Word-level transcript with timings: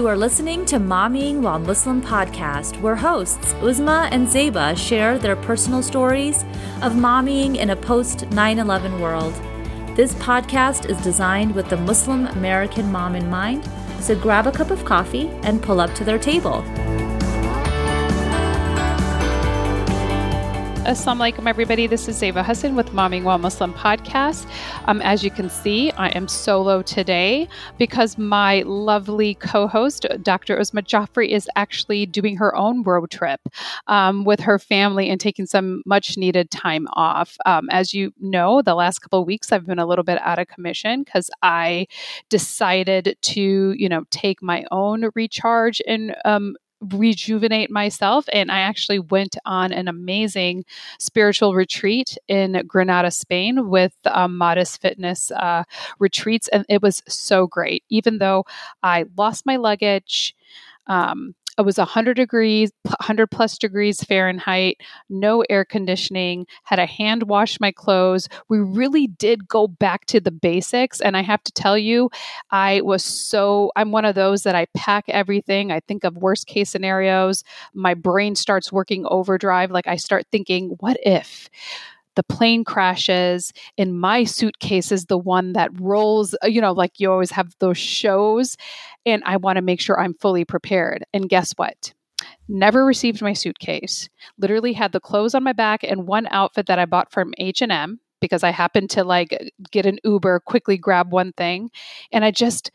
You 0.00 0.08
are 0.08 0.16
listening 0.16 0.64
to 0.64 0.78
Mommying 0.78 1.42
While 1.42 1.58
Muslim 1.58 2.00
podcast, 2.00 2.80
where 2.80 2.96
hosts 2.96 3.52
Uzma 3.60 4.08
and 4.10 4.26
Zeba 4.26 4.74
share 4.74 5.18
their 5.18 5.36
personal 5.36 5.82
stories 5.82 6.42
of 6.80 6.94
mommying 6.94 7.58
in 7.58 7.68
a 7.68 7.76
post 7.76 8.26
9 8.30 8.58
11 8.58 8.98
world. 8.98 9.34
This 9.96 10.14
podcast 10.14 10.88
is 10.88 10.96
designed 11.02 11.54
with 11.54 11.68
the 11.68 11.76
Muslim 11.76 12.24
American 12.28 12.90
mom 12.90 13.14
in 13.14 13.28
mind, 13.28 13.68
so 14.00 14.18
grab 14.18 14.46
a 14.46 14.52
cup 14.52 14.70
of 14.70 14.86
coffee 14.86 15.28
and 15.42 15.62
pull 15.62 15.82
up 15.82 15.94
to 15.96 16.04
their 16.04 16.18
table. 16.18 16.64
Assalamu 20.84 21.30
alaikum, 21.30 21.46
everybody. 21.46 21.86
This 21.86 22.08
is 22.08 22.22
Zeba 22.22 22.42
Hassan 22.42 22.74
with 22.74 22.88
Momming 22.92 23.22
While 23.22 23.36
Muslim 23.36 23.74
podcast. 23.74 24.50
Um, 24.86 25.02
as 25.02 25.22
you 25.22 25.30
can 25.30 25.50
see, 25.50 25.92
I 25.92 26.08
am 26.08 26.26
solo 26.26 26.80
today 26.80 27.48
because 27.76 28.16
my 28.16 28.62
lovely 28.62 29.34
co 29.34 29.66
host, 29.66 30.06
Dr. 30.22 30.56
Uzma 30.56 30.82
Jafri, 30.82 31.28
is 31.28 31.50
actually 31.54 32.06
doing 32.06 32.38
her 32.38 32.56
own 32.56 32.82
road 32.82 33.10
trip 33.10 33.42
um, 33.88 34.24
with 34.24 34.40
her 34.40 34.58
family 34.58 35.10
and 35.10 35.20
taking 35.20 35.44
some 35.44 35.82
much 35.84 36.16
needed 36.16 36.50
time 36.50 36.88
off. 36.94 37.36
Um, 37.44 37.68
as 37.70 37.92
you 37.92 38.14
know, 38.18 38.62
the 38.62 38.74
last 38.74 39.00
couple 39.00 39.20
of 39.20 39.26
weeks 39.26 39.52
I've 39.52 39.66
been 39.66 39.78
a 39.78 39.86
little 39.86 40.02
bit 40.02 40.18
out 40.22 40.38
of 40.38 40.48
commission 40.48 41.02
because 41.02 41.30
I 41.42 41.88
decided 42.30 43.18
to, 43.20 43.74
you 43.76 43.88
know, 43.90 44.04
take 44.10 44.42
my 44.42 44.64
own 44.70 45.10
recharge 45.14 45.82
and 45.86 46.16
um, 46.24 46.56
rejuvenate 46.80 47.70
myself. 47.70 48.24
And 48.32 48.50
I 48.50 48.60
actually 48.60 48.98
went 48.98 49.36
on 49.44 49.72
an 49.72 49.88
amazing 49.88 50.64
spiritual 50.98 51.54
retreat 51.54 52.16
in 52.28 52.62
Granada, 52.66 53.10
Spain 53.10 53.68
with 53.68 53.94
um, 54.06 54.36
Modest 54.36 54.80
Fitness 54.80 55.30
uh, 55.32 55.64
retreats. 55.98 56.48
And 56.48 56.64
it 56.68 56.82
was 56.82 57.02
so 57.08 57.46
great. 57.46 57.84
Even 57.88 58.18
though 58.18 58.44
I 58.82 59.04
lost 59.16 59.46
my 59.46 59.56
luggage, 59.56 60.34
um, 60.86 61.34
it 61.60 61.66
was 61.66 61.78
100 61.78 62.14
degrees 62.14 62.72
100 62.84 63.26
plus 63.28 63.58
degrees 63.58 64.02
fahrenheit 64.02 64.80
no 65.08 65.44
air 65.50 65.64
conditioning 65.64 66.46
had 66.64 66.78
a 66.78 66.86
hand 66.86 67.24
wash 67.24 67.60
my 67.60 67.70
clothes. 67.70 68.28
We 68.48 68.58
really 68.58 69.06
did 69.06 69.46
go 69.46 69.68
back 69.68 70.06
to 70.06 70.20
the 70.20 70.30
basics 70.30 71.00
and 71.00 71.16
i 71.16 71.22
have 71.22 71.42
to 71.44 71.52
tell 71.52 71.76
you 71.76 72.10
i 72.50 72.80
was 72.80 73.04
so 73.04 73.70
i'm 73.76 73.92
one 73.92 74.04
of 74.04 74.14
those 74.14 74.42
that 74.42 74.54
i 74.54 74.66
pack 74.74 75.04
everything. 75.08 75.70
I 75.70 75.80
think 75.80 76.04
of 76.04 76.16
worst 76.16 76.46
case 76.46 76.70
scenarios. 76.70 77.44
My 77.74 77.94
brain 77.94 78.34
starts 78.34 78.72
working 78.72 79.04
overdrive 79.06 79.70
like 79.70 79.86
i 79.86 79.96
start 79.96 80.26
thinking 80.32 80.76
what 80.80 80.96
if 81.04 81.50
the 82.16 82.22
plane 82.22 82.64
crashes 82.64 83.52
and 83.78 83.98
my 83.98 84.24
suitcase 84.24 84.90
is 84.92 85.06
the 85.06 85.18
one 85.18 85.52
that 85.52 85.70
rolls 85.80 86.34
you 86.44 86.60
know 86.60 86.72
like 86.72 86.98
you 86.98 87.10
always 87.10 87.30
have 87.30 87.54
those 87.60 87.78
shows 87.78 88.56
and 89.06 89.22
i 89.24 89.36
want 89.36 89.56
to 89.56 89.62
make 89.62 89.80
sure 89.80 90.00
i'm 90.00 90.14
fully 90.14 90.44
prepared. 90.44 91.04
And 91.12 91.28
guess 91.28 91.52
what? 91.52 91.92
Never 92.48 92.84
received 92.84 93.22
my 93.22 93.32
suitcase. 93.32 94.08
Literally 94.38 94.72
had 94.72 94.92
the 94.92 95.00
clothes 95.00 95.34
on 95.34 95.42
my 95.42 95.52
back 95.52 95.82
and 95.82 96.06
one 96.06 96.26
outfit 96.30 96.66
that 96.66 96.78
i 96.78 96.86
bought 96.86 97.12
from 97.12 97.34
h&m 97.38 98.00
because 98.20 98.42
i 98.42 98.50
happened 98.50 98.90
to 98.90 99.04
like 99.04 99.36
get 99.70 99.86
an 99.86 99.98
uber 100.04 100.40
quickly 100.40 100.76
grab 100.76 101.12
one 101.12 101.32
thing. 101.32 101.70
And 102.12 102.24
i 102.24 102.30
just 102.30 102.70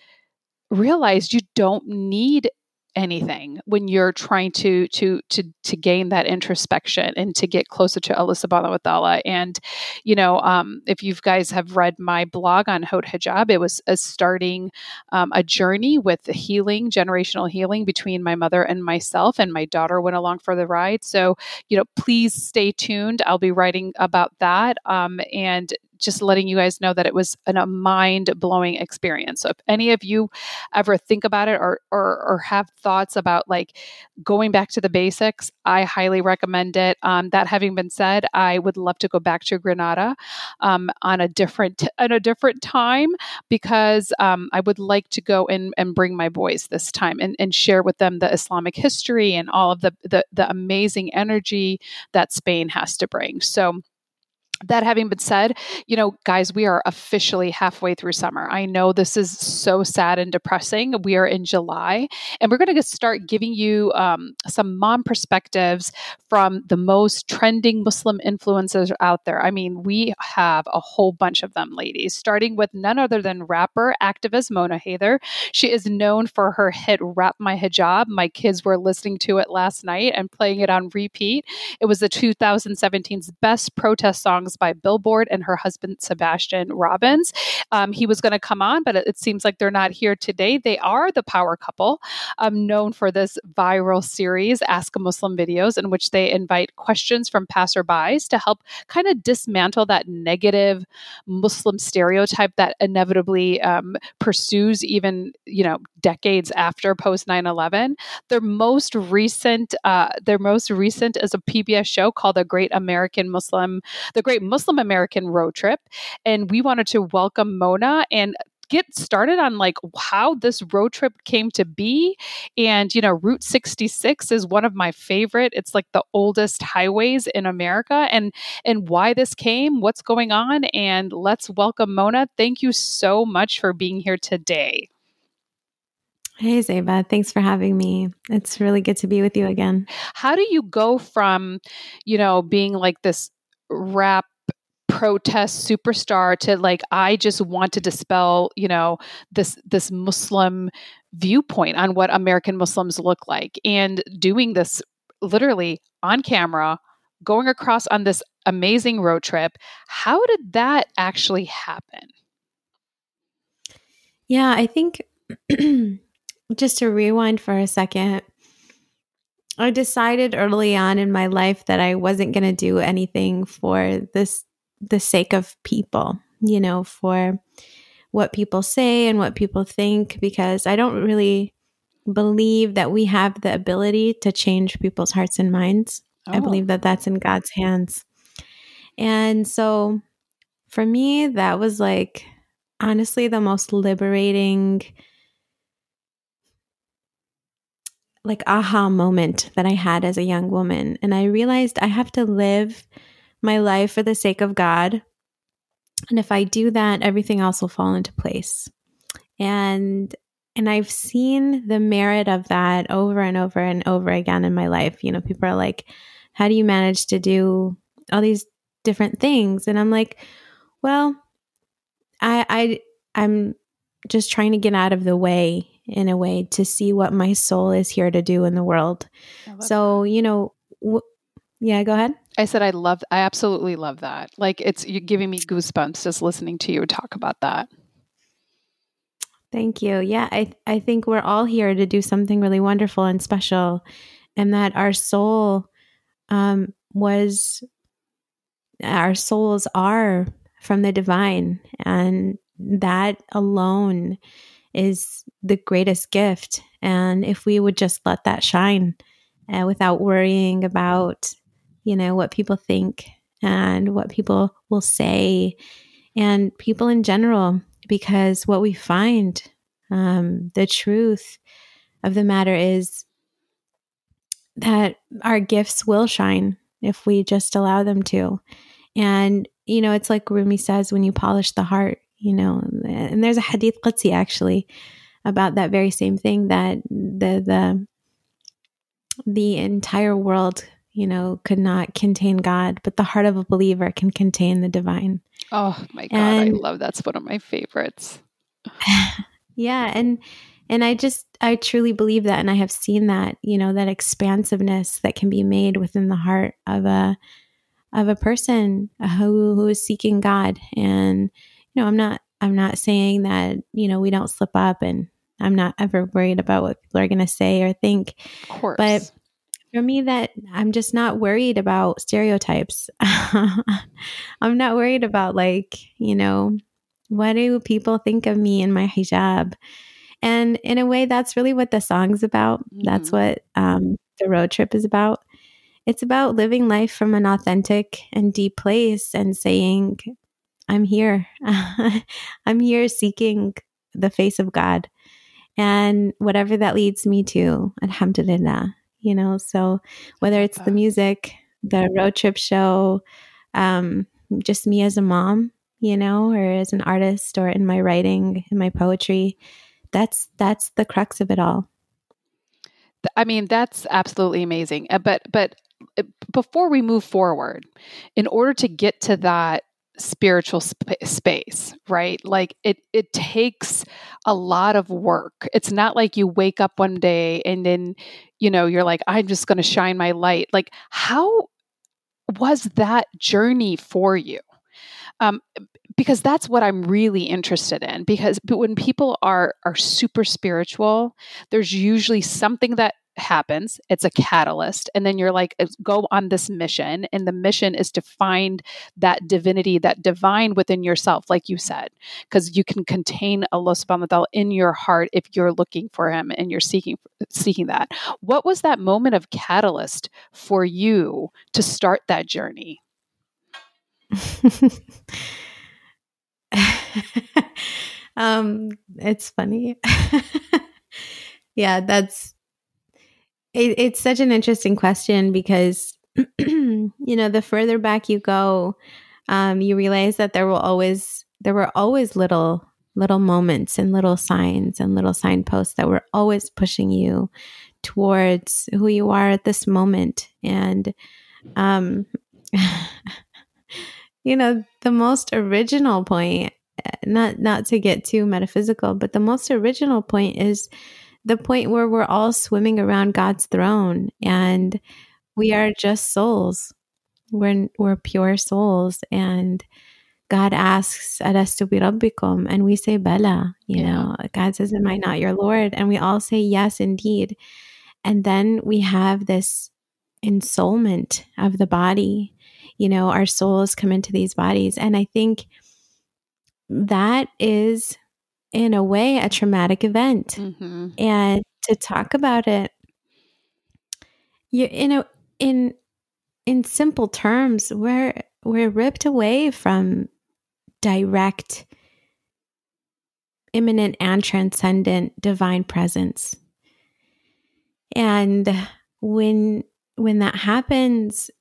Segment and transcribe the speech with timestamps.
[0.72, 2.50] realized you don't need
[2.96, 8.00] anything when you're trying to to to to gain that introspection and to get closer
[8.00, 9.20] to Allah subhanahu wa.
[9.26, 9.60] And,
[10.04, 13.82] you know, um, if you guys have read my blog on Haute Hijab, it was
[13.88, 14.72] a starting
[15.12, 20.00] um, a journey with healing, generational healing between my mother and myself, and my daughter
[20.02, 21.04] went along for the ride.
[21.04, 21.36] So,
[21.70, 23.22] you know, please stay tuned.
[23.26, 24.78] I'll be writing about that.
[24.86, 25.74] Um, and
[26.06, 29.42] just letting you guys know that it was an, a mind blowing experience.
[29.42, 30.30] So if any of you
[30.74, 33.78] ever think about it or, or, or have thoughts about like
[34.24, 36.98] going back to the basics, I highly recommend it.
[37.02, 40.16] Um, that having been said, I would love to go back to Granada
[40.62, 43.10] um, on a different on a different time
[43.50, 47.36] because um, I would like to go and, and bring my boys this time and,
[47.40, 51.80] and share with them the Islamic history and all of the, the, the amazing energy
[52.14, 53.42] that Spain has to bring.
[53.42, 53.82] So
[54.64, 58.48] that having been said, you know, guys, we are officially halfway through summer.
[58.50, 60.96] I know this is so sad and depressing.
[61.04, 62.08] We are in July,
[62.40, 65.92] and we're going to start giving you um, some mom perspectives
[66.30, 69.44] from the most trending Muslim influencers out there.
[69.44, 73.44] I mean, we have a whole bunch of them, ladies, starting with none other than
[73.44, 75.20] rapper activist Mona Haydar.
[75.52, 78.08] She is known for her hit Wrap My Hijab.
[78.08, 81.46] My kids were listening to it last night and playing it on repeat.
[81.80, 87.34] It was the 2017's best protest song songs by Billboard and her husband, Sebastian Robins.
[87.72, 90.16] Um, he was going to come on, but it, it, seems like they're not here
[90.16, 90.58] today.
[90.58, 92.02] They are the power couple,
[92.38, 97.28] um, known for this viral series, Ask a Muslim videos, in which they invite questions
[97.30, 100.86] from passerbys to help kind of dismantle that negative
[101.26, 107.96] Muslim stereotype that inevitably um, pursues even, you know, decades after post 9-11.
[108.30, 113.32] Their most recent, uh, their most recent is a PBS show called The Great American
[113.32, 113.82] Muslim,
[114.14, 115.80] The Great great Muslim American road trip.
[116.26, 118.36] And we wanted to welcome Mona and
[118.68, 122.18] get started on like how this road trip came to be
[122.58, 127.28] and you know route 66 is one of my favorite it's like the oldest highways
[127.28, 128.34] in america and
[128.66, 133.60] and why this came what's going on and let's welcome mona thank you so much
[133.60, 134.90] for being here today
[136.38, 137.08] Hey, Zeba.
[137.08, 138.10] Thanks for having me.
[138.30, 139.88] It's really good to be with you again.
[140.16, 141.62] How do you go from,
[142.04, 143.32] you know, being like this
[143.70, 144.26] rap
[144.96, 148.98] protest superstar to like I just want to dispel, you know,
[149.32, 150.70] this this Muslim
[151.14, 154.82] viewpoint on what American Muslims look like and doing this
[155.22, 156.80] literally on camera,
[157.24, 159.58] going across on this amazing road trip.
[159.88, 162.08] How did that actually happen?
[164.30, 165.02] Yeah, I think
[166.56, 168.22] just to rewind for a second,
[169.58, 174.08] I decided early on in my life that I wasn't going to do anything for
[174.14, 174.46] this
[174.90, 177.40] the sake of people, you know, for
[178.12, 181.54] what people say and what people think because I don't really
[182.12, 186.02] believe that we have the ability to change people's hearts and minds.
[186.28, 186.34] Oh.
[186.34, 188.06] I believe that that's in God's hands.
[188.98, 190.02] And so
[190.70, 192.26] for me that was like
[192.80, 194.82] honestly the most liberating
[198.24, 200.98] like aha moment that I had as a young woman.
[201.02, 202.88] And I realized I have to live
[203.46, 205.02] my life for the sake of God.
[206.10, 208.70] And if I do that, everything else will fall into place.
[209.40, 210.14] And
[210.58, 214.68] and I've seen the merit of that over and over and over again in my
[214.68, 215.04] life.
[215.04, 215.86] You know, people are like,
[216.34, 217.76] how do you manage to do
[218.12, 218.46] all these
[218.84, 219.68] different things?
[219.68, 220.18] And I'm like,
[220.82, 221.16] well,
[222.22, 222.80] I I
[223.16, 223.56] I'm
[224.08, 227.34] just trying to get out of the way in a way to see what my
[227.34, 229.08] soul is here to do in the world.
[229.60, 230.10] So, that.
[230.10, 231.02] you know, w-
[231.60, 232.14] yeah, go ahead.
[232.38, 234.32] I said I love I absolutely love that.
[234.38, 237.70] Like it's you're giving me goosebumps just listening to you talk about that.
[239.52, 240.00] Thank you.
[240.00, 243.86] Yeah, I I think we're all here to do something really wonderful and special
[244.36, 245.68] and that our soul
[246.30, 247.64] um was
[248.84, 250.28] our souls are
[250.62, 254.18] from the divine and that alone
[254.74, 258.96] is the greatest gift and if we would just let that shine
[259.54, 261.34] uh, without worrying about
[261.86, 263.08] you know what people think
[263.42, 265.56] and what people will say
[266.18, 269.42] and people in general because what we find
[269.92, 271.38] um, the truth
[272.04, 273.06] of the matter is
[274.58, 278.40] that our gifts will shine if we just allow them to.
[278.96, 283.24] And you know it's like rumi says when you polish the heart you know and
[283.24, 284.68] there's a hadith qudsi actually
[285.26, 287.88] about that very same thing that the the
[289.26, 290.66] the entire world
[290.96, 294.70] you know could not contain god but the heart of a believer can contain the
[294.70, 295.22] divine.
[295.52, 298.20] Oh my god and, i love that's one of my favorites.
[299.58, 300.18] Yeah and
[300.68, 303.88] and i just i truly believe that and i have seen that you know that
[303.88, 307.18] expansiveness that can be made within the heart of a
[307.94, 310.60] of a person who who is seeking god.
[310.76, 311.32] And
[311.74, 315.08] you know i'm not i'm not saying that you know we don't slip up and
[315.40, 318.14] i'm not ever worried about what people are going to say or think.
[318.44, 318.78] Of course.
[318.78, 319.12] but
[319.76, 322.90] for me that i'm just not worried about stereotypes.
[324.42, 326.58] I'm not worried about like you know
[327.10, 329.54] what do people think of me in my hijab?
[330.22, 332.62] And in a way that's really what the song's about.
[332.62, 332.84] Mm-hmm.
[332.84, 335.20] that's what um, the road trip is about.
[335.86, 340.00] It's about living life from an authentic and deep place and saying
[340.70, 341.28] i'm here.
[342.46, 343.54] I'm here seeking
[343.94, 344.90] the face of god.
[345.58, 348.74] And whatever that leads me to alhamdulillah
[349.06, 349.38] you know?
[349.38, 349.80] So
[350.20, 353.02] whether it's the music the road trip show
[353.54, 354.06] um,
[354.44, 358.44] just me as a mom you know or as an artist or in my writing
[358.52, 359.38] in my poetry
[359.96, 361.70] that's that's the crux of it all.
[363.16, 364.88] I mean that's absolutely amazing.
[364.90, 365.56] Uh, but but
[365.98, 366.04] uh,
[366.34, 367.66] before we move forward
[368.16, 369.64] in order to get to that
[369.98, 372.24] spiritual sp- space right?
[372.26, 373.86] Like it it takes
[374.26, 375.48] a lot of work.
[375.54, 377.96] It's not like you wake up one day and then
[378.40, 380.48] you know you're like i'm just going to shine my light.
[380.54, 381.48] Like how
[382.40, 384.40] was that journey for you?
[385.20, 385.42] Um,
[385.96, 388.04] because that's what I'm really interested in.
[388.04, 391.16] Because but when people are are super spiritual,
[391.52, 396.50] there's usually something that happens it's a catalyst and then you're like go on this
[396.50, 398.62] mission and the mission is to find
[398.98, 401.90] that divinity that divine within yourself like you said
[402.30, 406.12] because you can contain Allah subhanahu wa ta'ala in your heart if you're looking for
[406.12, 406.98] him and you're seeking
[407.30, 407.92] seeking that.
[408.22, 412.80] What was that moment of catalyst for you to start that journey?
[418.18, 419.78] Um it's funny.
[421.56, 422.35] Yeah that's
[423.56, 425.98] it, it's such an interesting question because,
[426.38, 428.76] you know, the further back you go,
[429.30, 434.18] um, you realize that there will always there were always little little moments and little
[434.18, 437.30] signs and little signposts that were always pushing you
[437.82, 440.30] towards who you are at this moment.
[440.44, 440.94] And
[441.56, 442.06] um
[444.24, 446.54] you know the most original point
[447.06, 450.70] not not to get too metaphysical but the most original point is
[451.26, 454.80] the point where we're all swimming around God's throne and
[455.36, 456.74] we are just souls.
[457.32, 459.04] We're, we're pure souls.
[459.12, 459.64] And
[460.30, 462.46] God asks, Alastu bi rabbikum?
[462.48, 463.56] And we say, Bala.
[463.68, 463.92] You yeah.
[463.92, 465.74] know, God says, Am I not your Lord?
[465.74, 467.36] And we all say, Yes, indeed.
[468.04, 469.72] And then we have this
[470.24, 472.34] ensoulment of the body.
[472.78, 474.78] You know, our souls come into these bodies.
[474.78, 475.46] And I think
[476.70, 477.98] that is
[478.56, 480.88] in a way a traumatic event mm-hmm.
[480.98, 482.72] and to talk about it
[484.52, 485.06] you in a
[485.40, 485.74] in
[486.46, 490.08] in simple terms we're we're ripped away from
[490.82, 491.66] direct
[493.54, 496.36] immanent, and transcendent divine presence
[497.96, 498.54] And
[499.02, 499.64] when
[499.96, 501.32] when that happens,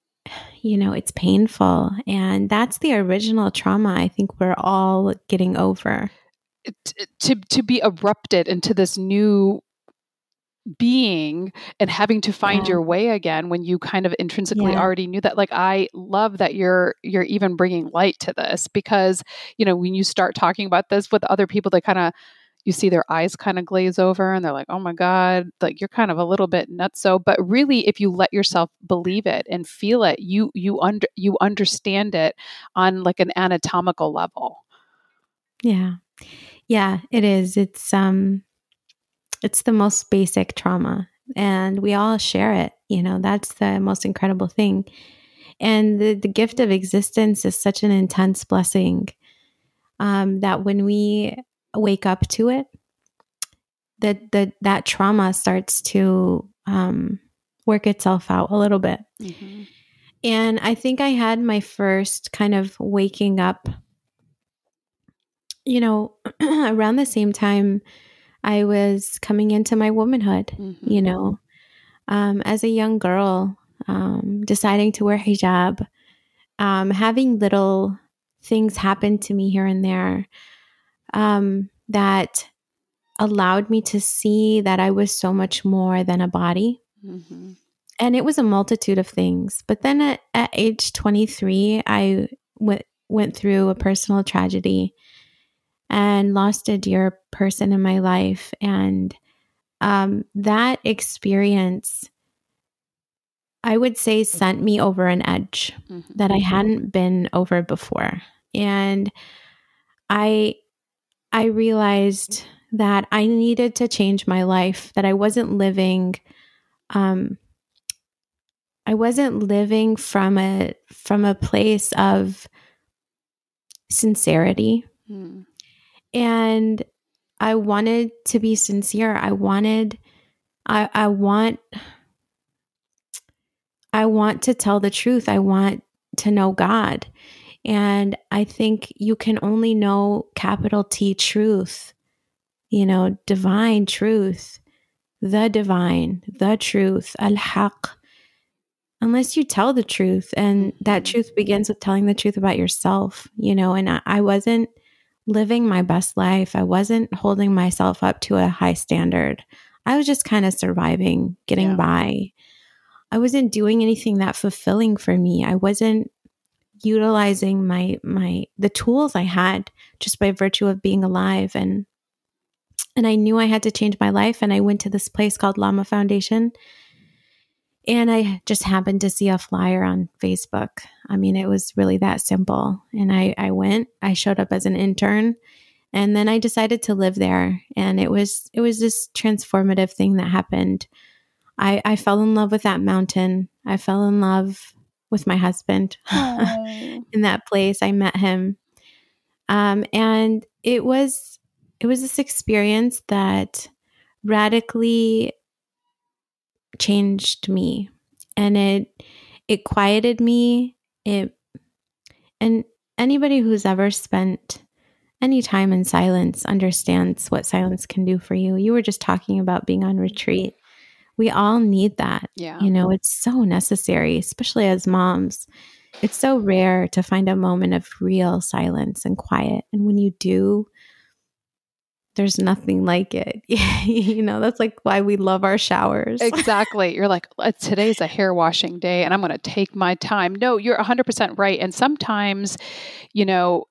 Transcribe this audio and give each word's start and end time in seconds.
you 0.62 0.78
know, 0.78 0.92
it's 0.92 1.10
painful. 1.10 1.90
And 2.06 2.48
that's 2.48 2.78
the 2.78 2.94
original 2.94 3.50
trauma 3.50 3.94
I 3.94 4.08
think 4.08 4.38
we're 4.40 4.54
all 4.56 5.12
getting 5.28 5.56
over. 5.56 6.10
To, 7.20 7.34
to 7.34 7.62
be 7.62 7.80
erupted 7.82 8.48
into 8.48 8.72
this 8.72 8.96
new 8.96 9.62
being 10.78 11.52
and 11.78 11.90
having 11.90 12.22
to 12.22 12.32
find 12.32 12.62
yeah. 12.62 12.72
your 12.72 12.82
way 12.82 13.10
again 13.10 13.50
when 13.50 13.62
you 13.64 13.78
kind 13.78 14.06
of 14.06 14.14
intrinsically 14.18 14.72
yeah. 14.72 14.80
already 14.80 15.06
knew 15.06 15.20
that 15.20 15.36
like 15.36 15.50
i 15.52 15.86
love 15.92 16.38
that 16.38 16.54
you're 16.54 16.94
you're 17.02 17.24
even 17.24 17.54
bringing 17.54 17.90
light 17.92 18.16
to 18.18 18.32
this 18.34 18.66
because 18.66 19.22
you 19.58 19.66
know 19.66 19.76
when 19.76 19.94
you 19.94 20.02
start 20.02 20.34
talking 20.34 20.64
about 20.66 20.88
this 20.88 21.12
with 21.12 21.22
other 21.24 21.46
people 21.46 21.68
they 21.68 21.82
kind 21.82 21.98
of 21.98 22.14
you 22.64 22.72
see 22.72 22.88
their 22.88 23.04
eyes 23.10 23.36
kind 23.36 23.58
of 23.58 23.66
glaze 23.66 23.98
over 23.98 24.32
and 24.32 24.44
they're 24.44 24.52
like, 24.52 24.66
oh 24.68 24.78
my 24.78 24.92
God, 24.92 25.50
like 25.60 25.80
you're 25.80 25.88
kind 25.88 26.10
of 26.10 26.18
a 26.18 26.24
little 26.24 26.46
bit 26.46 26.70
nuts. 26.70 27.00
So, 27.00 27.18
but 27.18 27.38
really 27.46 27.86
if 27.86 28.00
you 28.00 28.10
let 28.10 28.32
yourself 28.32 28.70
believe 28.86 29.26
it 29.26 29.46
and 29.50 29.68
feel 29.68 30.02
it, 30.02 30.18
you 30.18 30.50
you 30.54 30.80
under 30.80 31.06
you 31.14 31.36
understand 31.40 32.14
it 32.14 32.34
on 32.74 33.02
like 33.02 33.20
an 33.20 33.32
anatomical 33.36 34.12
level. 34.12 34.64
Yeah. 35.62 35.96
Yeah, 36.68 37.00
it 37.10 37.24
is. 37.24 37.56
It's 37.56 37.92
um 37.92 38.42
it's 39.42 39.62
the 39.62 39.72
most 39.72 40.10
basic 40.10 40.54
trauma 40.54 41.08
and 41.36 41.80
we 41.80 41.94
all 41.94 42.18
share 42.18 42.52
it. 42.54 42.72
You 42.88 43.02
know, 43.02 43.18
that's 43.20 43.54
the 43.54 43.80
most 43.80 44.04
incredible 44.04 44.46
thing. 44.46 44.84
And 45.60 46.00
the, 46.00 46.14
the 46.14 46.28
gift 46.28 46.60
of 46.60 46.70
existence 46.70 47.44
is 47.44 47.56
such 47.56 47.82
an 47.82 47.90
intense 47.90 48.44
blessing 48.44 49.08
um, 50.00 50.40
that 50.40 50.64
when 50.64 50.84
we 50.84 51.36
wake 51.74 52.06
up 52.06 52.26
to 52.28 52.48
it, 52.48 52.66
that 54.00 54.32
that 54.32 54.52
that 54.60 54.84
trauma 54.84 55.32
starts 55.32 55.80
to 55.80 56.48
um, 56.66 57.20
work 57.66 57.86
itself 57.86 58.30
out 58.30 58.50
a 58.50 58.56
little 58.56 58.80
bit. 58.80 59.00
Mm-hmm. 59.22 59.62
And 60.24 60.58
I 60.60 60.74
think 60.74 61.00
I 61.00 61.10
had 61.10 61.38
my 61.38 61.60
first 61.60 62.32
kind 62.32 62.54
of 62.54 62.78
waking 62.80 63.40
up, 63.40 63.68
you 65.64 65.80
know, 65.80 66.14
around 66.42 66.96
the 66.96 67.06
same 67.06 67.32
time 67.32 67.82
I 68.42 68.64
was 68.64 69.18
coming 69.20 69.50
into 69.50 69.76
my 69.76 69.90
womanhood, 69.90 70.48
mm-hmm. 70.48 70.90
you 70.90 71.00
know, 71.00 71.38
um, 72.08 72.42
as 72.42 72.62
a 72.62 72.68
young 72.68 72.98
girl, 72.98 73.56
um, 73.88 74.42
deciding 74.44 74.92
to 74.92 75.04
wear 75.04 75.18
hijab, 75.18 75.86
um, 76.58 76.90
having 76.90 77.38
little 77.38 77.98
things 78.42 78.76
happen 78.76 79.18
to 79.18 79.34
me 79.34 79.50
here 79.50 79.66
and 79.66 79.82
there 79.82 80.28
um, 81.14 81.70
that 81.88 82.48
allowed 83.18 83.70
me 83.70 83.80
to 83.80 84.00
see 84.00 84.60
that 84.60 84.80
I 84.80 84.90
was 84.90 85.16
so 85.16 85.32
much 85.32 85.64
more 85.64 86.04
than 86.04 86.20
a 86.20 86.28
body. 86.28 86.82
Mm-hmm. 87.04 87.52
And 88.00 88.16
it 88.16 88.24
was 88.24 88.38
a 88.38 88.42
multitude 88.42 88.98
of 88.98 89.06
things. 89.06 89.62
But 89.66 89.82
then 89.82 90.00
at, 90.00 90.20
at 90.34 90.50
age 90.52 90.92
23, 90.92 91.82
I 91.86 92.28
went, 92.58 92.82
went 93.08 93.36
through 93.36 93.68
a 93.68 93.74
personal 93.74 94.24
tragedy 94.24 94.94
and 95.94 96.34
lost 96.34 96.68
a 96.68 96.76
dear 96.76 97.20
person 97.30 97.72
in 97.72 97.80
my 97.80 98.00
life. 98.00 98.52
And 98.60 99.14
um, 99.80 100.24
that 100.34 100.80
experience, 100.82 102.10
I 103.62 103.76
would 103.76 103.96
say, 103.96 104.24
sent 104.24 104.60
me 104.60 104.80
over 104.80 105.06
an 105.06 105.24
edge 105.24 105.72
mm-hmm. 105.88 106.12
that 106.16 106.32
I 106.32 106.38
hadn't 106.38 106.90
been 106.90 107.30
over 107.32 107.62
before. 107.62 108.20
And 108.52 109.08
I 110.10 110.56
I 111.32 111.44
realized 111.44 112.44
that 112.72 113.06
I 113.12 113.26
needed 113.26 113.76
to 113.76 113.86
change 113.86 114.26
my 114.26 114.42
life, 114.42 114.92
that 114.94 115.04
I 115.04 115.12
wasn't 115.12 115.52
living 115.52 116.16
um 116.90 117.38
I 118.84 118.94
wasn't 118.94 119.44
living 119.44 119.94
from 119.94 120.38
a 120.38 120.74
from 120.92 121.24
a 121.24 121.36
place 121.36 121.92
of 121.92 122.48
sincerity. 123.92 124.86
Mm. 125.08 125.46
And 126.14 126.82
I 127.40 127.56
wanted 127.56 128.12
to 128.26 128.38
be 128.38 128.54
sincere. 128.54 129.14
I 129.14 129.32
wanted 129.32 129.98
I 130.66 130.88
I 130.94 131.08
want 131.08 131.60
I 133.92 134.06
want 134.06 134.42
to 134.42 134.54
tell 134.54 134.80
the 134.80 134.90
truth. 134.90 135.28
I 135.28 135.38
want 135.38 135.82
to 136.18 136.30
know 136.30 136.52
God. 136.52 137.06
And 137.64 138.16
I 138.30 138.44
think 138.44 138.92
you 138.96 139.16
can 139.16 139.38
only 139.42 139.74
know 139.74 140.26
capital 140.34 140.84
T 140.84 141.14
truth, 141.14 141.94
you 142.70 142.84
know, 142.84 143.16
divine 143.26 143.86
truth, 143.86 144.58
the 145.22 145.48
divine, 145.48 146.22
the 146.26 146.56
truth, 146.56 147.16
al 147.18 147.36
haq, 147.36 147.96
unless 149.00 149.36
you 149.36 149.44
tell 149.44 149.72
the 149.72 149.84
truth. 149.84 150.34
And 150.36 150.72
that 150.80 151.04
mm-hmm. 151.04 151.12
truth 151.12 151.34
begins 151.34 151.68
with 151.68 151.80
telling 151.80 152.06
the 152.06 152.14
truth 152.14 152.36
about 152.36 152.58
yourself, 152.58 153.28
you 153.36 153.54
know. 153.54 153.74
And 153.74 153.88
I, 153.88 154.00
I 154.04 154.20
wasn't 154.20 154.68
living 155.26 155.66
my 155.66 155.82
best 155.82 156.16
life, 156.16 156.54
I 156.54 156.62
wasn't 156.62 157.12
holding 157.14 157.54
myself 157.54 158.02
up 158.02 158.20
to 158.20 158.36
a 158.36 158.48
high 158.48 158.74
standard. 158.74 159.44
I 159.86 159.96
was 159.96 160.06
just 160.06 160.24
kind 160.24 160.44
of 160.44 160.54
surviving, 160.54 161.36
getting 161.46 161.70
yeah. 161.70 161.76
by. 161.76 162.32
I 163.10 163.18
wasn't 163.18 163.52
doing 163.52 163.82
anything 163.82 164.18
that 164.18 164.36
fulfilling 164.36 164.96
for 164.96 165.16
me. 165.16 165.44
I 165.44 165.54
wasn't 165.54 166.10
utilizing 166.82 167.66
my 167.66 167.98
my 168.02 168.44
the 168.58 168.68
tools 168.68 169.14
I 169.14 169.22
had 169.22 169.70
just 170.00 170.18
by 170.18 170.32
virtue 170.32 170.66
of 170.66 170.82
being 170.82 171.04
alive 171.04 171.54
and 171.54 171.86
and 172.96 173.06
I 173.06 173.14
knew 173.14 173.38
I 173.38 173.46
had 173.46 173.62
to 173.64 173.70
change 173.70 173.96
my 173.98 174.10
life 174.10 174.42
and 174.42 174.52
I 174.52 174.60
went 174.60 174.80
to 174.82 174.90
this 174.90 175.08
place 175.08 175.36
called 175.36 175.56
Lama 175.56 175.84
Foundation 175.84 176.52
and 177.86 178.10
I 178.10 178.42
just 178.46 178.62
happened 178.62 179.00
to 179.02 179.10
see 179.10 179.28
a 179.28 179.38
flyer 179.38 179.82
on 179.82 180.08
Facebook. 180.22 180.80
I 181.08 181.16
mean, 181.16 181.36
it 181.36 181.46
was 181.46 181.72
really 181.76 181.98
that 181.98 182.20
simple. 182.20 182.82
And 182.92 183.12
I, 183.12 183.34
I 183.36 183.50
went, 183.50 183.88
I 184.00 184.14
showed 184.14 184.40
up 184.40 184.52
as 184.52 184.66
an 184.66 184.76
intern, 184.76 185.36
and 185.92 186.16
then 186.16 186.28
I 186.28 186.38
decided 186.38 186.82
to 186.82 186.94
live 186.94 187.14
there. 187.14 187.62
And 187.76 188.00
it 188.00 188.10
was 188.10 188.50
it 188.52 188.60
was 188.60 188.80
this 188.80 189.08
transformative 189.14 189.92
thing 189.92 190.14
that 190.16 190.28
happened. 190.28 190.86
I, 191.58 191.80
I 191.84 191.96
fell 191.96 192.20
in 192.20 192.34
love 192.34 192.50
with 192.50 192.62
that 192.62 192.80
mountain. 192.80 193.48
I 193.64 193.76
fell 193.76 194.08
in 194.08 194.20
love 194.20 194.74
with 195.10 195.26
my 195.26 195.36
husband 195.36 195.96
in 196.12 197.20
that 197.20 197.46
place. 197.46 197.80
I 197.80 197.92
met 197.92 198.16
him. 198.16 198.56
Um, 199.48 199.84
and 199.92 200.44
it 200.62 200.84
was 200.84 201.38
it 201.80 201.86
was 201.86 202.00
this 202.00 202.18
experience 202.18 203.02
that 203.08 203.68
radically 204.24 205.32
changed 206.78 207.48
me 207.48 207.90
and 208.36 208.56
it 208.56 209.02
it 209.48 209.64
quieted 209.64 210.20
me 210.20 210.76
it 211.04 211.36
and 212.40 212.64
anybody 212.98 213.40
who's 213.40 213.64
ever 213.64 213.90
spent 213.90 214.62
any 215.22 215.40
time 215.40 215.72
in 215.72 215.84
silence 215.84 216.44
understands 216.44 217.30
what 217.30 217.46
silence 217.46 217.86
can 217.86 218.04
do 218.04 218.18
for 218.18 218.34
you 218.34 218.56
you 218.56 218.72
were 218.72 218.82
just 218.82 219.00
talking 219.00 219.38
about 219.40 219.66
being 219.66 219.84
on 219.84 219.96
retreat 219.96 220.54
we 221.16 221.30
all 221.30 221.60
need 221.60 221.96
that. 221.98 222.30
Yeah. 222.36 222.58
You 222.60 222.70
know, 222.70 222.90
it's 222.90 223.10
so 223.10 223.42
necessary, 223.42 224.18
especially 224.18 224.66
as 224.66 224.86
moms. 224.86 225.46
It's 226.02 226.16
so 226.16 226.38
rare 226.38 226.88
to 226.88 227.02
find 227.02 227.28
a 227.28 227.36
moment 227.36 227.74
of 227.74 227.88
real 228.00 228.40
silence 228.40 229.04
and 229.04 229.16
quiet. 229.16 229.64
And 229.72 229.84
when 229.84 229.96
you 229.96 230.10
do, 230.18 230.66
there's 232.14 232.38
nothing 232.38 232.84
like 232.84 233.14
it. 233.14 233.42
you 233.48 234.22
know, 234.22 234.40
that's 234.40 234.60
like 234.60 234.78
why 234.82 235.00
we 235.00 235.16
love 235.16 235.44
our 235.44 235.58
showers. 235.58 236.20
exactly. 236.22 236.94
You're 236.94 237.08
like, 237.08 237.28
uh, 237.38 237.52
today's 237.52 238.00
a 238.00 238.06
hair 238.06 238.32
washing 238.32 238.78
day 238.78 239.04
and 239.04 239.12
I'm 239.12 239.20
going 239.20 239.32
to 239.32 239.38
take 239.38 239.74
my 239.74 239.94
time. 239.96 240.34
No, 240.34 240.56
you're 240.56 240.78
100% 240.78 241.38
right. 241.38 241.58
And 241.58 241.74
sometimes, 241.74 242.56
you 243.12 243.24
know, 243.24 243.66